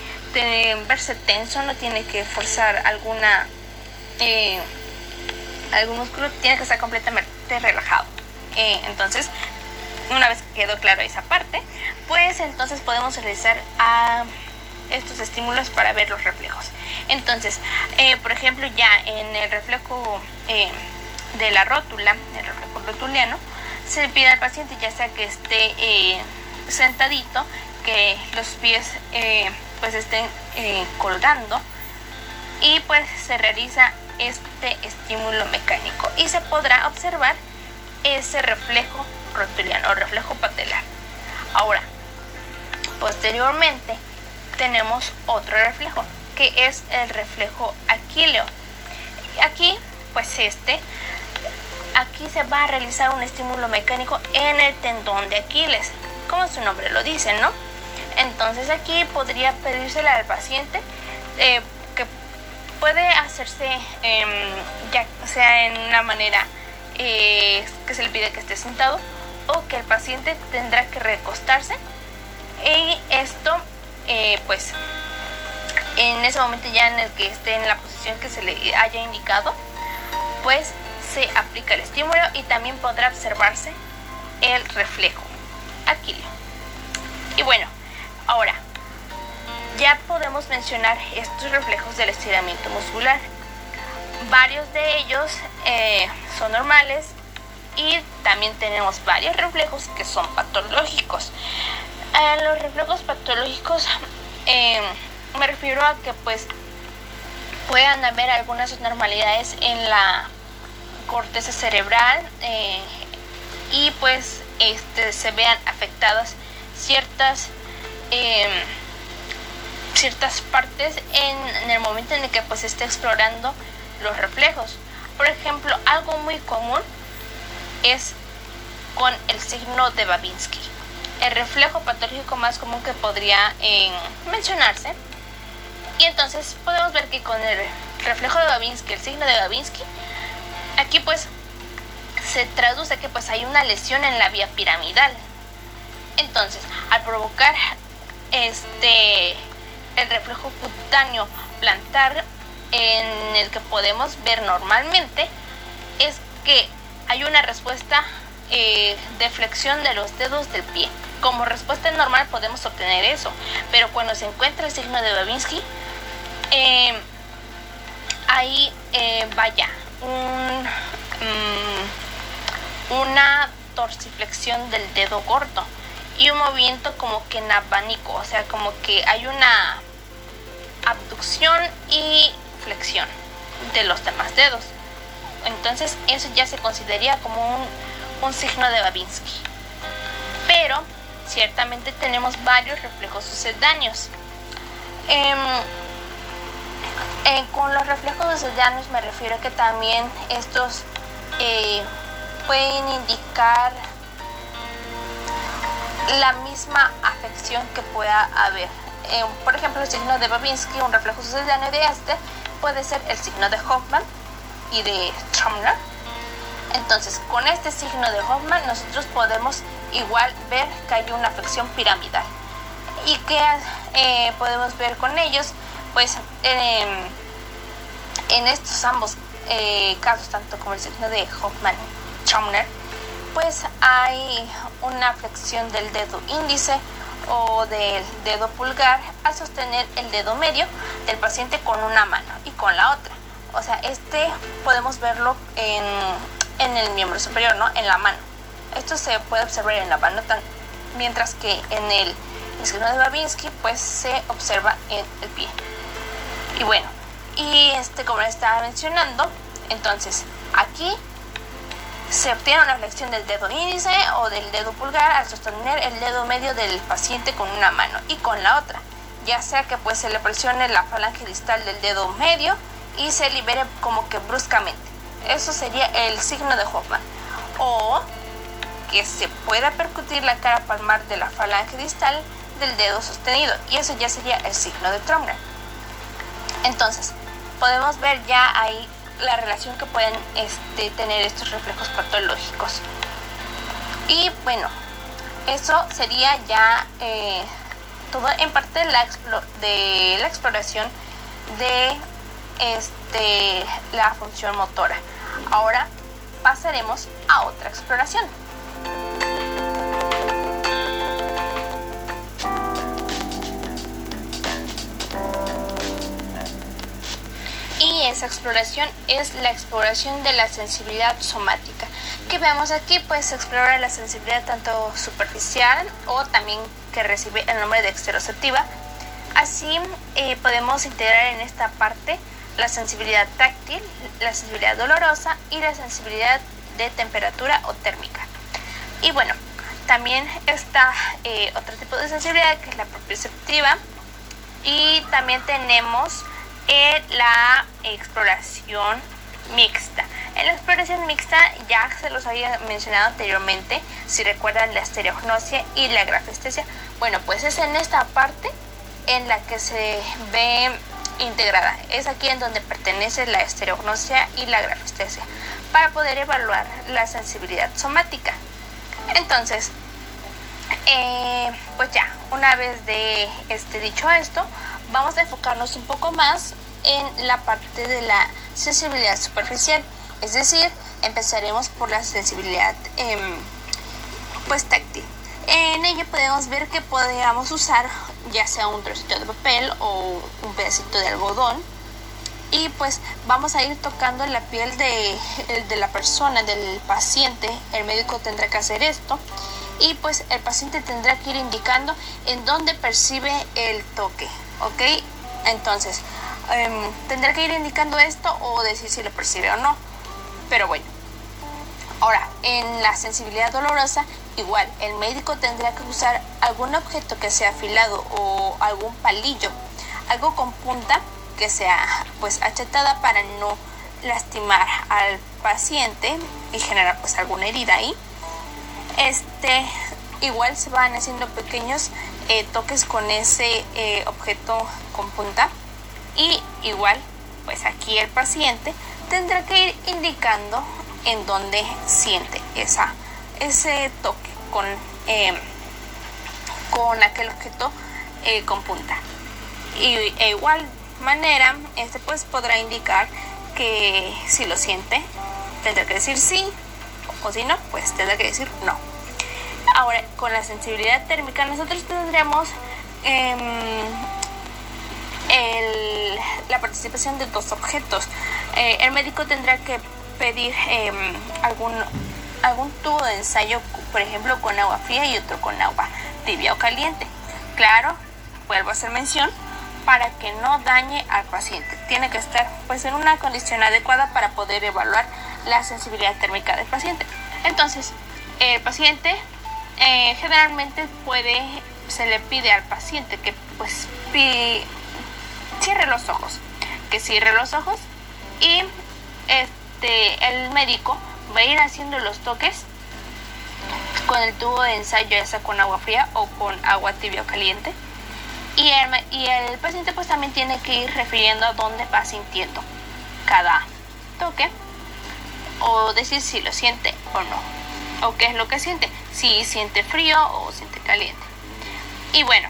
[0.88, 3.47] verse tenso, no tiene que forzar alguna
[4.20, 4.59] eh,
[5.74, 8.05] algún músculo, tiene que estar completamente relajado.
[8.55, 9.30] Eh, entonces,
[10.11, 11.61] una vez que quedó claro esa parte,
[12.07, 14.26] pues entonces podemos realizar a
[14.91, 16.66] estos estímulos para ver los reflejos.
[17.07, 17.59] Entonces,
[17.97, 20.22] eh, por ejemplo, ya en el reflejo
[21.38, 23.38] de la rótula, el reflejo rotuliano,
[23.88, 26.21] se pide al paciente ya sea que esté eh,
[26.67, 27.45] sentadito,
[27.86, 28.88] que los pies
[29.81, 30.25] pues estén
[30.97, 31.59] colgando
[32.61, 37.36] y pues se realiza este estímulo mecánico y se podrá observar
[38.03, 40.81] ese reflejo rotuliano o reflejo patelar.
[41.53, 41.81] Ahora,
[42.99, 43.95] posteriormente,
[44.57, 46.03] tenemos otro reflejo,
[46.36, 48.45] que es el reflejo aquíleo.
[49.41, 49.77] Aquí,
[50.13, 50.79] pues este,
[51.95, 55.91] aquí se va a realizar un estímulo mecánico en el tendón de Aquiles,
[56.29, 57.51] como su nombre lo dice, ¿no?
[58.17, 60.81] Entonces aquí podría pedírsele al paciente
[61.37, 61.61] eh,
[61.95, 62.05] que
[62.79, 63.65] puede hacerse
[64.03, 64.29] em,
[64.91, 66.45] ya sea en una manera
[66.95, 68.99] eh, que se le pide que esté sentado
[69.47, 71.75] o que el paciente tendrá que recostarse
[72.63, 73.57] y esto
[74.07, 74.73] eh, pues
[75.97, 79.03] en ese momento ya en el que esté en la posición que se le haya
[79.03, 79.53] indicado,
[80.43, 80.71] pues
[81.14, 83.72] se aplica el estímulo y también podrá observarse
[84.41, 85.24] el reflejo
[85.88, 86.28] aquileo.
[87.38, 87.68] Y bueno,
[88.28, 88.55] ahora
[89.78, 93.20] ya podemos mencionar estos reflejos del estiramiento muscular.
[94.30, 95.32] Varios de ellos
[95.66, 96.07] eh,
[96.38, 97.07] son normales
[97.76, 101.32] y también tenemos varios reflejos que son patológicos
[102.43, 103.88] los reflejos patológicos
[104.45, 104.82] eh,
[105.39, 106.47] me refiero a que pues
[107.68, 110.30] puedan haber algunas anormalidades en la
[111.07, 112.79] corteza cerebral eh,
[113.71, 116.35] y pues este, se vean afectadas
[116.77, 117.49] ciertas
[118.11, 118.51] em,
[119.95, 123.53] ciertas partes en, el momento en el que pues esté explorando
[124.01, 124.75] los reflejos
[125.17, 126.79] por ejemplo algo muy común
[127.83, 128.13] es
[128.95, 130.59] con el signo de Babinski
[131.23, 133.91] el reflejo patológico más común que podría eh,
[134.29, 134.93] mencionarse.
[135.99, 137.59] Y entonces podemos ver que con el
[138.03, 139.83] reflejo de Babinski, el signo de Babinski,
[140.78, 141.28] aquí pues
[142.26, 145.11] se traduce que pues hay una lesión en la vía piramidal.
[146.17, 147.55] Entonces, al provocar
[148.32, 149.32] este
[149.95, 151.28] el reflejo cutáneo
[151.59, 152.24] plantar
[152.71, 155.30] en el que podemos ver normalmente
[155.99, 156.67] es que
[157.07, 158.03] hay una respuesta
[158.49, 160.89] eh, de flexión de los dedos del pie.
[161.21, 163.32] Como respuesta normal podemos obtener eso,
[163.71, 165.61] pero cuando se encuentra el signo de Babinski,
[166.51, 166.95] em,
[168.28, 169.69] ahí eh, vaya
[170.03, 170.63] mm,
[173.01, 175.63] una torsiflexión del dedo gordo
[176.17, 179.81] y un movimiento como que en abanico, o sea, como que hay una
[180.85, 181.57] abducción
[181.89, 182.31] y
[182.63, 183.07] flexión
[183.73, 184.63] de los demás dedos.
[185.45, 187.65] Entonces eso ya se consideraría como un,
[188.21, 189.41] un signo de Babinski.
[190.47, 190.83] Pero
[191.27, 194.09] ciertamente tenemos varios reflejos sucedáneos.
[195.07, 195.37] Em,
[197.25, 200.83] eh, con los reflejos sucedáneos me refiero a que también estos
[201.39, 201.83] eh,
[202.47, 203.71] pueden indicar
[206.19, 208.69] la misma afección que pueda haber.
[209.09, 212.15] Eh, por ejemplo, el signo de Babinski, un reflejo sucedáneo de este,
[212.61, 214.03] puede ser el signo de Hoffman
[214.71, 215.75] y de Tromner.
[216.73, 219.61] Entonces, con este signo de Hoffman nosotros podemos
[219.93, 222.23] igual ver que hay una flexión piramidal.
[223.05, 223.39] ¿Y qué
[223.93, 225.53] eh, podemos ver con ellos?
[225.93, 226.89] Pues em,
[228.29, 229.15] en estos ambos
[229.49, 231.75] eh, casos, tanto como el signo de hoffman
[232.25, 232.65] chomner
[233.33, 234.49] pues hay
[234.81, 236.73] una flexión del dedo índice
[237.27, 240.65] o del dedo pulgar al sostener el dedo medio
[241.05, 243.13] del paciente con una mano y con la otra.
[243.53, 244.29] O sea, este
[244.63, 245.83] podemos verlo en,
[246.77, 247.67] el miembro superior, ¿no?
[247.75, 248.17] En la mano.
[248.75, 250.21] Esto se puede observar en la mano,
[250.97, 252.15] mientras que en el
[252.63, 255.47] signo de Babinski pues se observa en el pie.
[256.59, 256.87] Y bueno,
[257.35, 259.29] y este como les estaba mencionando,
[259.69, 260.23] entonces
[260.53, 260.91] aquí
[262.09, 266.25] se obtiene una flexión del dedo índice o del dedo pulgar al sostener el dedo
[266.25, 268.79] medio del paciente con una mano y con la otra,
[269.25, 272.55] ya sea que pues se le presione la falange distal del dedo medio
[272.97, 274.81] y se libere como que bruscamente.
[275.27, 277.01] Eso sería el signo de Hoffman.
[277.57, 278.01] O
[278.91, 282.21] que se pueda percutir la cara palmar de la falange distal
[282.59, 285.35] del dedo sostenido y eso ya sería el signo de Tromner.
[286.64, 287.14] Entonces,
[287.59, 288.88] podemos ver ya ahí
[289.22, 292.82] la relación que pueden este, tener estos reflejos patológicos.
[294.07, 294.68] Y bueno,
[295.47, 297.41] eso sería ya eh,
[298.11, 299.05] todo en parte de la,
[299.61, 300.88] de la exploración
[301.57, 301.97] de
[302.59, 304.97] este, la función motora.
[305.51, 305.88] Ahora
[306.41, 308.24] pasaremos a otra exploración.
[318.03, 321.87] Y esa exploración es la exploración de la sensibilidad somática.
[322.29, 326.59] Que vemos aquí, pues se explora la sensibilidad tanto superficial o también
[326.93, 328.65] que recibe el nombre de exteroceptiva.
[329.35, 329.79] Así
[330.15, 332.19] eh, podemos integrar en esta parte
[332.57, 333.81] la sensibilidad táctil,
[334.19, 336.41] la sensibilidad dolorosa y la sensibilidad
[336.77, 338.27] de temperatura o térmica.
[339.01, 339.33] Y bueno,
[339.87, 340.93] también está
[341.23, 343.77] eh, otro tipo de sensibilidad que es la propioceptiva
[344.65, 346.25] y también tenemos
[346.68, 349.01] eh, la exploración
[349.55, 350.05] mixta.
[350.36, 351.38] En la exploración mixta
[351.68, 356.66] ya se los había mencionado anteriormente, si recuerdan la estereognosia y la grafestesia.
[356.99, 358.49] Bueno, pues es en esta parte
[359.07, 360.01] en la que se
[360.32, 360.72] ve
[361.20, 361.78] integrada.
[361.89, 365.24] Es aquí en donde pertenece la estereognosia y la grafestesia
[365.72, 368.34] para poder evaluar la sensibilidad somática.
[369.16, 369.72] Entonces,
[370.86, 374.45] eh, pues ya, una vez de este dicho esto,
[374.93, 379.83] vamos a enfocarnos un poco más en la parte de la sensibilidad superficial.
[380.21, 380.69] Es decir,
[381.01, 383.35] empezaremos por la sensibilidad em,
[384.47, 385.03] pues táctil.
[385.47, 387.89] En ella podemos ver que podríamos usar
[388.31, 391.61] ya sea un trocito de papel o un pedacito de algodón
[392.51, 395.17] y pues vamos a ir tocando la piel de,
[395.67, 397.49] de, la persona, del paciente.
[397.73, 399.19] El médico tendrá que hacer esto
[399.79, 401.95] y pues el paciente tendrá que ir indicando
[402.27, 404.29] en dónde percibe el toque,
[404.68, 404.82] ¿ok?
[405.45, 406.01] Entonces,
[406.51, 409.76] em, tendrá que ir indicando esto o decir si lo percibe o no.
[410.49, 410.86] Pero bueno,
[411.99, 414.05] ahora en la sensibilidad dolorosa
[414.36, 419.51] Igual, el médico tendrá que usar algún objeto que sea afilado o algún palillo,
[420.09, 421.01] algo con punta
[421.38, 421.78] que sea
[422.20, 423.55] pues achatada para no
[424.03, 426.18] lastimar al paciente
[426.51, 427.93] y generar pues alguna herida ahí.
[428.97, 429.68] Este,
[430.22, 431.91] igual se van haciendo pequeños
[432.30, 435.49] eh, toques con ese eh, objeto con punta
[436.15, 436.99] y igual
[437.45, 438.74] pues aquí el paciente
[439.09, 440.63] tendrá que ir indicando
[441.05, 442.93] en dónde siente esa
[443.39, 444.65] ese toque con,
[445.07, 445.34] eh,
[446.69, 447.71] con aquel objeto
[448.26, 448.97] eh, con punta.
[449.80, 450.65] Y de igual
[451.01, 453.07] manera, este pues podrá indicar
[453.55, 455.01] que si lo siente,
[455.63, 456.45] tendrá que decir sí,
[457.24, 458.92] o si no, pues tendrá que decir no.
[459.76, 462.49] Ahora, con la sensibilidad térmica, nosotros tendremos
[463.03, 463.39] em,
[466.49, 468.07] la participación de dos objetos.
[468.55, 469.80] Eh, el médico tendrá que
[470.20, 470.95] pedir em,
[471.41, 471.74] algún
[472.43, 473.61] algún tubo de ensayo,
[473.91, 475.88] por ejemplo, con agua fría y otro con agua
[476.26, 477.07] tibia o caliente.
[477.55, 477.95] Claro,
[478.47, 479.30] vuelvo a hacer mención,
[479.86, 481.78] para que no dañe al paciente.
[481.88, 485.05] Tiene que estar pues en una condición adecuada para poder evaluar
[485.45, 487.05] la sensibilidad térmica del paciente.
[487.45, 487.93] Entonces,
[488.39, 489.16] el paciente
[489.78, 490.88] eh, generalmente
[491.88, 493.88] se le pide al paciente que pues
[495.59, 496.39] cierre los ojos,
[496.89, 497.80] que cierre los ojos
[498.39, 498.61] y
[499.28, 500.97] este, el médico
[501.36, 502.63] va a ir haciendo los toques
[504.05, 507.26] con el tubo de ensayo, ya sea con agua fría o con agua tibia o
[507.26, 507.74] caliente.
[508.55, 512.61] Y el, y el paciente pues también tiene que ir refiriendo a dónde va sintiendo
[513.26, 513.65] cada
[514.19, 514.49] toque
[515.59, 517.62] o decir si lo siente o no.
[518.03, 521.21] O qué es lo que siente, si siente frío o siente caliente.
[522.13, 522.49] Y bueno,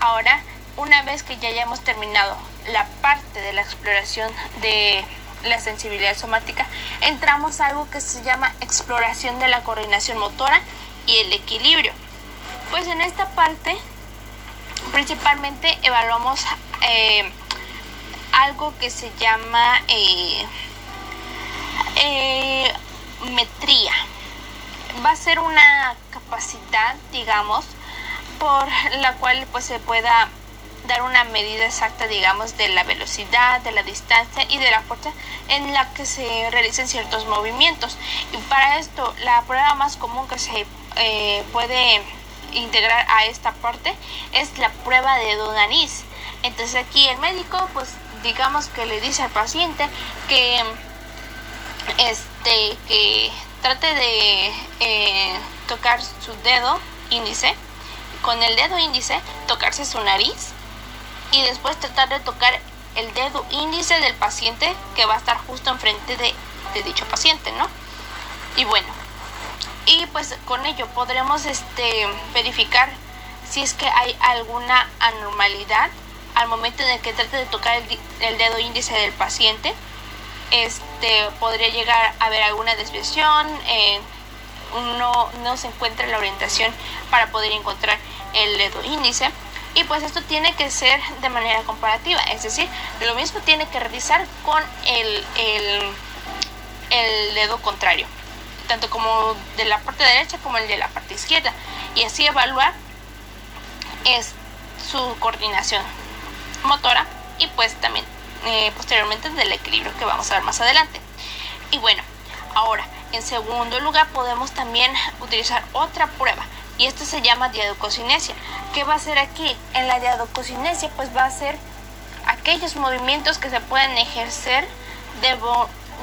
[0.00, 0.42] ahora
[0.76, 2.36] una vez que ya hayamos terminado
[2.72, 5.04] la parte de la exploración de
[5.44, 6.66] la sensibilidad somática,
[7.00, 10.60] entramos a algo que se llama exploración de la coordinación motora
[11.06, 11.92] y el equilibrio.
[12.70, 13.76] Pues en esta parte
[14.92, 16.44] principalmente evaluamos
[16.82, 17.30] eh,
[18.32, 20.46] algo que se llama eh,
[21.96, 22.72] eh,
[23.32, 23.92] metría.
[25.04, 27.64] Va a ser una capacidad, digamos,
[28.38, 28.66] por
[29.00, 30.28] la cual pues se pueda
[30.86, 35.12] dar una medida exacta, digamos, de la velocidad, de la distancia y de la fuerza
[35.48, 37.96] en la que se realicen ciertos movimientos.
[38.32, 40.66] Y para esto, la prueba más común que se
[40.96, 42.02] eh, puede
[42.52, 43.94] integrar a esta parte
[44.32, 46.04] es la prueba de nariz.
[46.42, 47.90] Entonces aquí el médico, pues
[48.22, 49.88] digamos que le dice al paciente
[50.28, 50.62] que
[51.98, 53.30] este que
[53.62, 56.78] trate de eh, tocar su dedo
[57.10, 57.54] índice
[58.22, 60.52] con el dedo índice tocarse su nariz
[61.32, 62.60] y después tratar de tocar
[62.94, 66.34] el dedo índice del paciente que va a estar justo enfrente de,
[66.82, 67.68] dicho paciente, ¿no?
[68.56, 68.88] Y bueno,
[69.86, 72.90] y pues con ello podremos este, verificar
[73.48, 75.90] si es que hay alguna anormalidad
[76.34, 77.82] al momento en el que trate de tocar
[78.20, 79.74] el, dedo índice del paciente.
[80.52, 84.00] Este, podría llegar a haber alguna desviación, eh,
[84.98, 86.72] no, no se encuentra la orientación
[87.10, 87.98] para poder encontrar
[88.34, 89.30] el dedo índice.
[89.74, 92.68] Y pues esto tiene que ser de manera comparativa, es decir,
[93.00, 95.82] lo mismo tiene que revisar con el, el,
[96.90, 98.06] el dedo contrario
[98.68, 101.52] tanto como de la parte derecha como el de la parte izquierda,
[101.94, 102.72] y así evaluar
[104.04, 104.32] es
[104.90, 105.82] su coordinación
[106.64, 107.06] motora
[107.38, 108.04] y pues también
[108.44, 111.00] eh, posteriormente del equilibrio que vamos a ver más adelante.
[111.70, 112.02] Y bueno,
[112.54, 116.44] ahora en segundo lugar podemos también utilizar otra prueba
[116.76, 118.34] y esto se llama diadococinesia.
[118.74, 119.56] ¿Qué va a hacer aquí?
[119.74, 121.56] En la diadococinesia pues va a ser
[122.26, 124.66] aquellos movimientos que se pueden ejercer
[125.20, 125.36] de,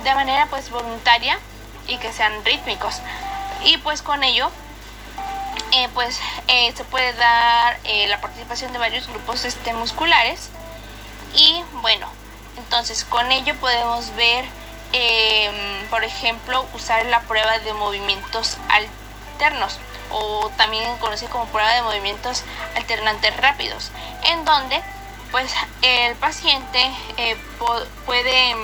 [0.03, 1.37] de manera pues voluntaria
[1.87, 3.01] y que sean rítmicos.
[3.65, 4.49] Y pues con ello
[5.73, 10.49] eh, pues eh, se puede dar la participación de varios grupos este, musculares
[11.33, 12.07] y bueno
[12.59, 14.45] entonces con ello podemos ver
[14.93, 19.77] em, por ejemplo usar la prueba de movimientos alternos
[20.11, 22.43] o también conocida como prueba de movimientos
[22.75, 23.91] alternantes rápidos
[24.23, 24.81] en donde
[25.31, 26.91] pues el paciente
[28.05, 28.59] puede em,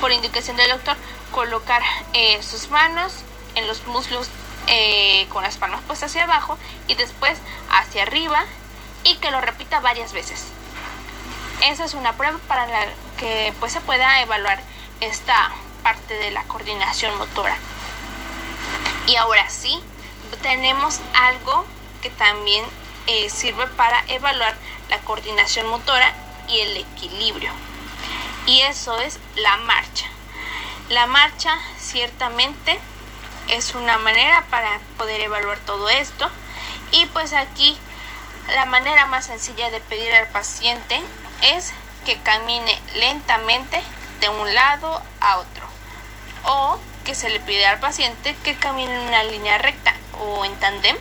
[0.00, 0.96] por indicación del doctor
[1.32, 1.82] colocar
[2.12, 3.12] eh, sus manos
[3.54, 4.28] en los muslos
[4.66, 7.38] eh, con las palmas puestas hacia abajo y después
[7.70, 8.44] hacia arriba
[9.04, 10.46] y que lo repita varias veces.
[11.62, 12.86] Esa es una prueba para la
[13.18, 14.60] que pues se pueda evaluar
[15.00, 15.50] esta
[15.82, 17.56] parte de la coordinación motora.
[19.06, 19.80] Y ahora sí,
[20.42, 21.64] tenemos algo
[22.02, 22.64] que también
[23.06, 24.54] eh, sirve para evaluar
[24.88, 26.12] la coordinación motora
[26.48, 27.50] y el equilibrio.
[28.46, 30.06] Y eso es la marcha.
[30.90, 32.78] La marcha ciertamente
[33.48, 36.30] es una manera para poder evaluar todo esto
[36.92, 37.76] y pues aquí
[38.54, 41.00] la manera más sencilla de pedir al paciente
[41.42, 41.72] es
[42.04, 43.82] que camine lentamente
[44.20, 45.66] de un lado a otro
[46.44, 50.54] o que se le pide al paciente que camine en una línea recta o en
[50.56, 50.96] tandem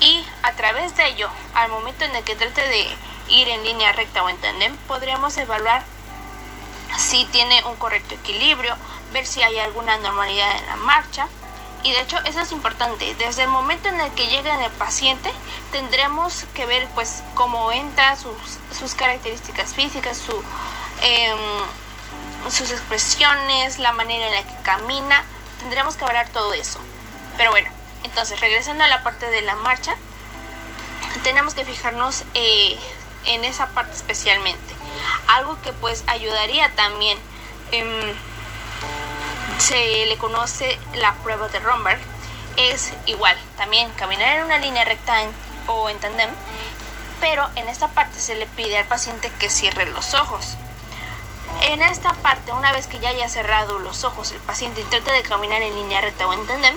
[0.00, 2.88] y a través de ello al momento en el que trate de
[3.28, 5.84] ir en línea recta o en tandem podríamos evaluar
[6.96, 8.74] si tiene un correcto equilibrio,
[9.12, 11.28] ver si hay alguna anormalidad en la marcha.
[11.86, 13.14] Y de hecho eso es importante.
[13.14, 15.30] Desde el momento en el que llega el paciente
[15.70, 20.32] tendremos que ver pues cómo entra, sus, características físicas, su,
[21.02, 21.38] em,
[22.50, 25.24] sus expresiones, la manera en la que camina.
[25.60, 26.80] Tendremos que hablar todo eso.
[27.36, 27.70] Pero bueno,
[28.02, 29.94] entonces regresando a la parte de la marcha,
[31.22, 32.76] tenemos que fijarnos eh,
[33.26, 34.74] en esa parte especialmente.
[35.28, 37.16] Algo que pues ayudaría también,
[37.70, 38.12] em,
[39.58, 42.00] se le conoce la prueba de Romberg,
[42.56, 45.16] es igual, también caminar en una línea recta
[45.66, 46.30] o en tandem,
[47.20, 50.56] pero en esta parte se le pide al paciente que cierre los ojos.
[51.62, 55.22] En esta parte, una vez que ya haya cerrado los ojos el paciente intenta de
[55.22, 56.76] caminar en línea recta o en tandem,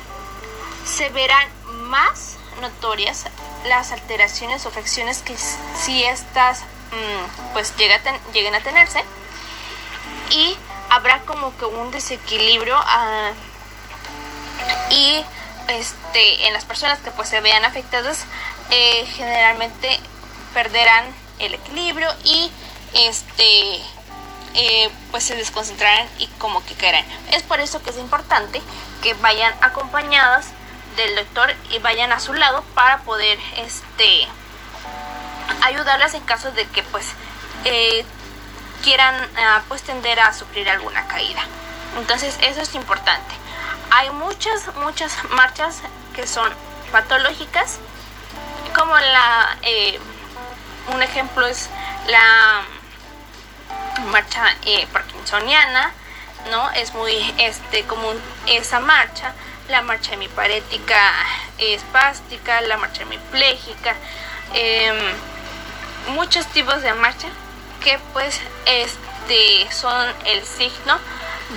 [0.85, 1.47] se verán
[1.89, 3.25] más notorias
[3.65, 9.03] las alteraciones o fracciones que si estas mm, pues lleguen a tenerse
[10.29, 10.57] y
[10.89, 13.31] habrá como que un desequilibrio ah,
[14.91, 15.23] y
[15.67, 18.25] este en las personas que pues se vean afectadas
[18.71, 19.99] eh, generalmente
[20.53, 21.05] perderán
[21.39, 22.51] el equilibrio y
[22.93, 23.81] este
[24.55, 27.05] eh, pues se desconcentrarán y como que caerán.
[27.31, 28.61] Es por eso que es importante
[29.01, 30.47] que vayan acompañadas
[30.97, 34.27] del doctor y vayan a su lado para poder este
[35.61, 37.05] ayudarlas en caso de que pues
[37.65, 38.05] eh,
[38.83, 41.41] quieran ah, pues tender a sufrir alguna caída.
[41.97, 43.35] Entonces eso es importante.
[43.91, 45.81] Hay muchas muchas marchas
[46.13, 46.51] que son
[46.91, 47.77] patológicas
[48.77, 49.99] como la eh,
[50.93, 51.69] un ejemplo es
[52.07, 52.61] la
[54.11, 55.93] marcha eh, parkinsoniana
[56.49, 59.33] no es muy este común esa marcha.
[59.67, 61.13] La marcha hemiparética
[61.59, 63.95] espástica, la marcha hemipléjica,
[64.53, 64.97] em,
[66.15, 67.27] muchos tipos de marcha
[67.83, 70.97] que pues este son el signo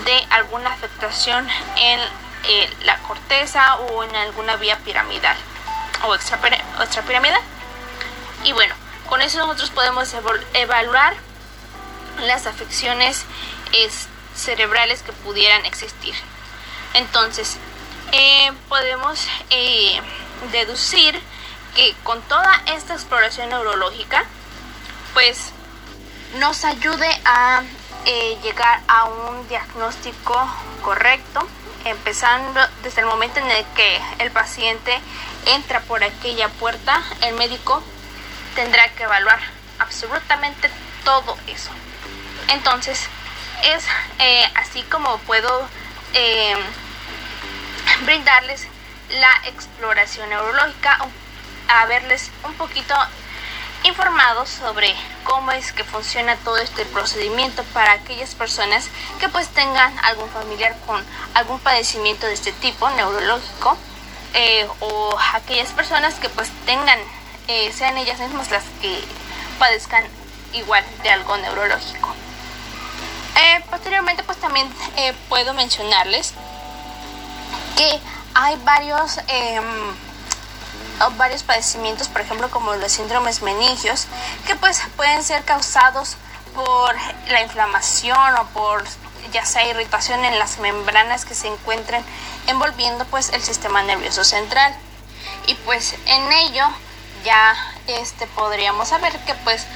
[0.04, 2.00] de alguna afectación en
[2.44, 5.36] eh, la corteza o en alguna vía piramidal
[6.06, 7.40] o extrapiramidal.
[8.44, 8.74] Y bueno,
[9.08, 10.12] con eso nosotros podemos
[10.54, 11.14] evaluar
[12.20, 13.24] las afecciones
[14.34, 16.14] cerebrales que pudieran existir.
[16.94, 17.56] Entonces,
[18.12, 20.00] eh, podemos eh,
[20.50, 21.18] deducir
[21.74, 24.24] que con toda esta exploración neurológica,
[25.14, 25.52] pues
[26.38, 27.62] nos ayude a
[28.06, 30.34] eh, llegar a un diagnóstico
[30.82, 31.46] correcto,
[31.84, 34.98] empezando desde el momento en el que el paciente
[35.46, 37.82] entra por aquella puerta, el médico
[38.54, 39.40] tendrá que evaluar
[39.78, 40.70] absolutamente
[41.04, 41.70] todo eso.
[42.48, 43.08] Entonces,
[43.64, 43.84] es
[44.18, 45.68] eh, así como puedo
[46.14, 46.56] eh,
[48.04, 48.66] brindarles
[49.10, 50.98] la exploración neurológica,
[51.68, 52.94] a verles un poquito
[53.84, 54.94] informados sobre
[55.24, 58.88] cómo es que funciona todo este procedimiento para aquellas personas
[59.18, 61.04] que pues tengan algún familiar con
[61.34, 63.76] algún padecimiento de este tipo neurológico
[64.34, 66.98] eh, o aquellas personas que pues tengan
[67.48, 69.02] eh, sean ellas mismas las que
[69.58, 70.04] padezcan
[70.52, 72.14] igual de algo neurológico.
[73.36, 74.68] Eh, posteriormente pues también
[75.28, 76.34] puedo mencionarles
[77.76, 78.00] que
[78.34, 79.64] hay varios em,
[81.10, 84.06] varios padecimientos, por ejemplo como los síndromes meningios,
[84.46, 86.16] que pues pueden ser causados
[86.54, 86.94] por
[87.28, 88.84] la inflamación o por
[89.32, 92.04] ya sea irritación en las membranas que se encuentren
[92.46, 94.74] envolviendo pues el sistema nervioso central.
[95.46, 96.66] Y pues en ello
[97.24, 97.54] ya
[97.86, 99.66] este podríamos saber que pues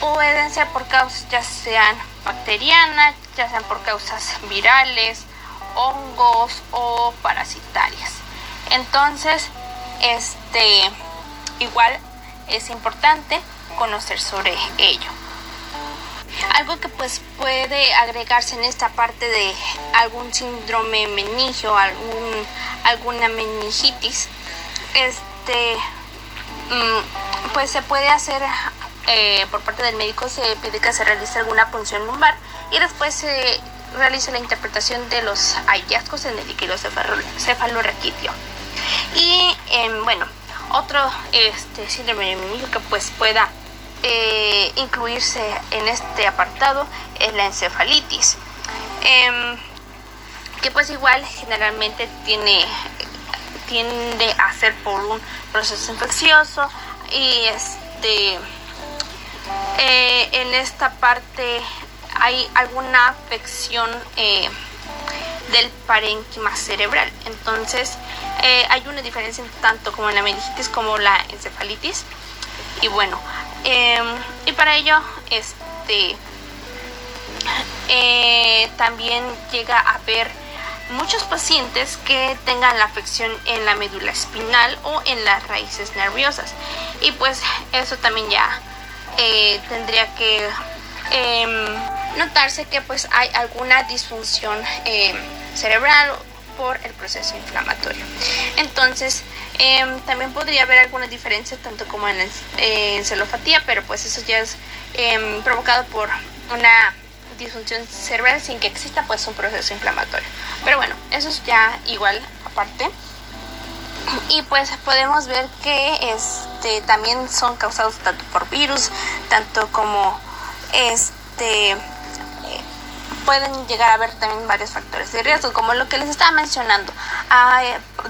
[0.00, 5.24] pueden ser por causas ya sean bacterianas, ya sean por causas virales,
[5.74, 8.12] hongos o parasitarias.
[8.70, 9.48] Entonces,
[10.02, 10.90] este,
[11.60, 11.98] igual
[12.48, 13.40] es importante
[13.78, 15.10] conocer sobre ello.
[16.54, 19.54] Algo que pues puede agregarse en esta parte de
[19.94, 22.46] algún síndrome meningio, algún,
[22.84, 24.28] alguna meningitis,
[24.94, 25.76] este,
[26.70, 28.42] mm, pues se puede hacer
[29.06, 32.34] eh, por parte del médico se pide que se realice alguna punción lumbar
[32.70, 33.60] y después se
[33.96, 38.32] realice la interpretación de los hallazgos en el líquido cefalorraquídeo.
[39.16, 40.26] Y em, bueno,
[40.70, 41.00] otro
[41.32, 42.36] este, síndrome
[42.72, 43.48] que pues pueda
[44.02, 45.40] eh, incluirse
[45.70, 46.86] en este apartado
[47.20, 48.36] es la encefalitis.
[49.02, 49.56] Em,
[50.64, 52.64] que pues igual generalmente tiene
[53.68, 55.20] tiende a ser por un
[55.52, 56.68] proceso infeccioso
[57.12, 58.38] y este
[59.78, 61.60] eh, en esta parte
[62.18, 64.48] hay alguna afección eh,
[65.52, 67.98] del parénquima cerebral entonces
[68.44, 72.04] eh, hay una diferencia tanto como en la meningitis como la encefalitis.
[72.82, 73.18] Y bueno,
[73.64, 74.06] em,
[74.44, 75.00] y para ello,
[75.30, 76.14] este
[77.88, 80.30] eh, también llega a haber
[80.90, 86.52] muchos pacientes que tengan la afección en la médula espinal o en las raíces nerviosas.
[87.00, 87.40] Y pues
[87.72, 88.60] eso también ya
[89.16, 90.46] eh, tendría que
[91.12, 95.16] em, notarse que pues hay alguna disfunción em,
[95.54, 96.14] cerebral
[96.56, 98.04] por el proceso inflamatorio.
[98.56, 99.22] Entonces,
[99.58, 102.30] em, también podría haber alguna diferencia tanto como en, el,
[103.66, 104.56] pero pues eso ya es
[104.94, 106.08] em, provocado por
[106.52, 106.94] una
[107.38, 110.28] disfunción cerebral sin que exista pues un proceso inflamatorio.
[110.64, 112.88] Pero bueno, eso es ya igual aparte.
[114.28, 118.90] Y pues podemos ver que este también son causados tanto por virus,
[119.28, 120.20] tanto como
[120.72, 121.76] este
[123.24, 126.92] pueden llegar a haber también varios factores de riesgo, como lo que les estaba mencionando,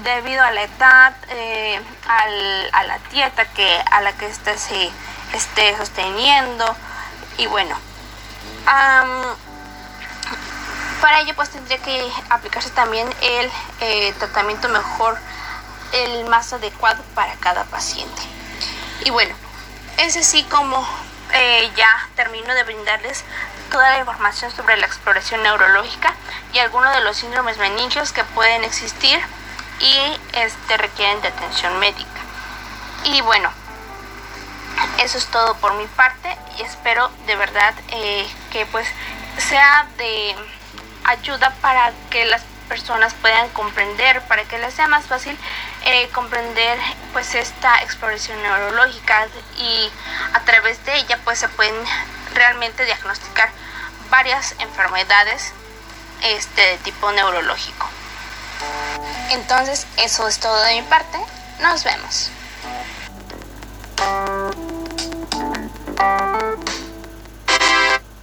[0.01, 4.91] debido a la edad, eh, a la dieta que, a la que este se
[5.33, 6.75] esté sosteniendo
[7.37, 7.75] y bueno.
[11.01, 13.51] para ello pues tendría que aplicarse también el
[13.81, 15.17] eh, tratamiento mejor,
[15.93, 18.21] el más adecuado para cada paciente.
[19.03, 19.35] Y bueno,
[19.97, 20.85] es así como
[21.33, 23.23] eh, ya termino de brindarles
[23.71, 26.13] toda la información sobre la exploración neurológica
[26.53, 29.19] y algunos de los síndromes meningios que pueden existir
[29.79, 32.21] y este, requieren de atención médica.
[33.05, 33.49] Y bueno,
[34.99, 38.87] eso es todo por mi parte y espero de verdad eh, que pues
[39.37, 40.35] sea de
[41.03, 45.37] ayuda para que las personas puedan comprender, para que les sea más fácil
[45.85, 46.77] eh, comprender
[47.13, 49.27] pues esta exploración neurológica
[49.57, 49.89] y
[50.33, 51.75] a través de ella pues se pueden
[52.33, 53.49] realmente diagnosticar
[54.09, 55.53] varias enfermedades
[56.23, 57.89] este, de tipo neurológico.
[59.31, 61.19] Entonces eso es todo de mi parte,
[61.59, 62.31] nos vemos.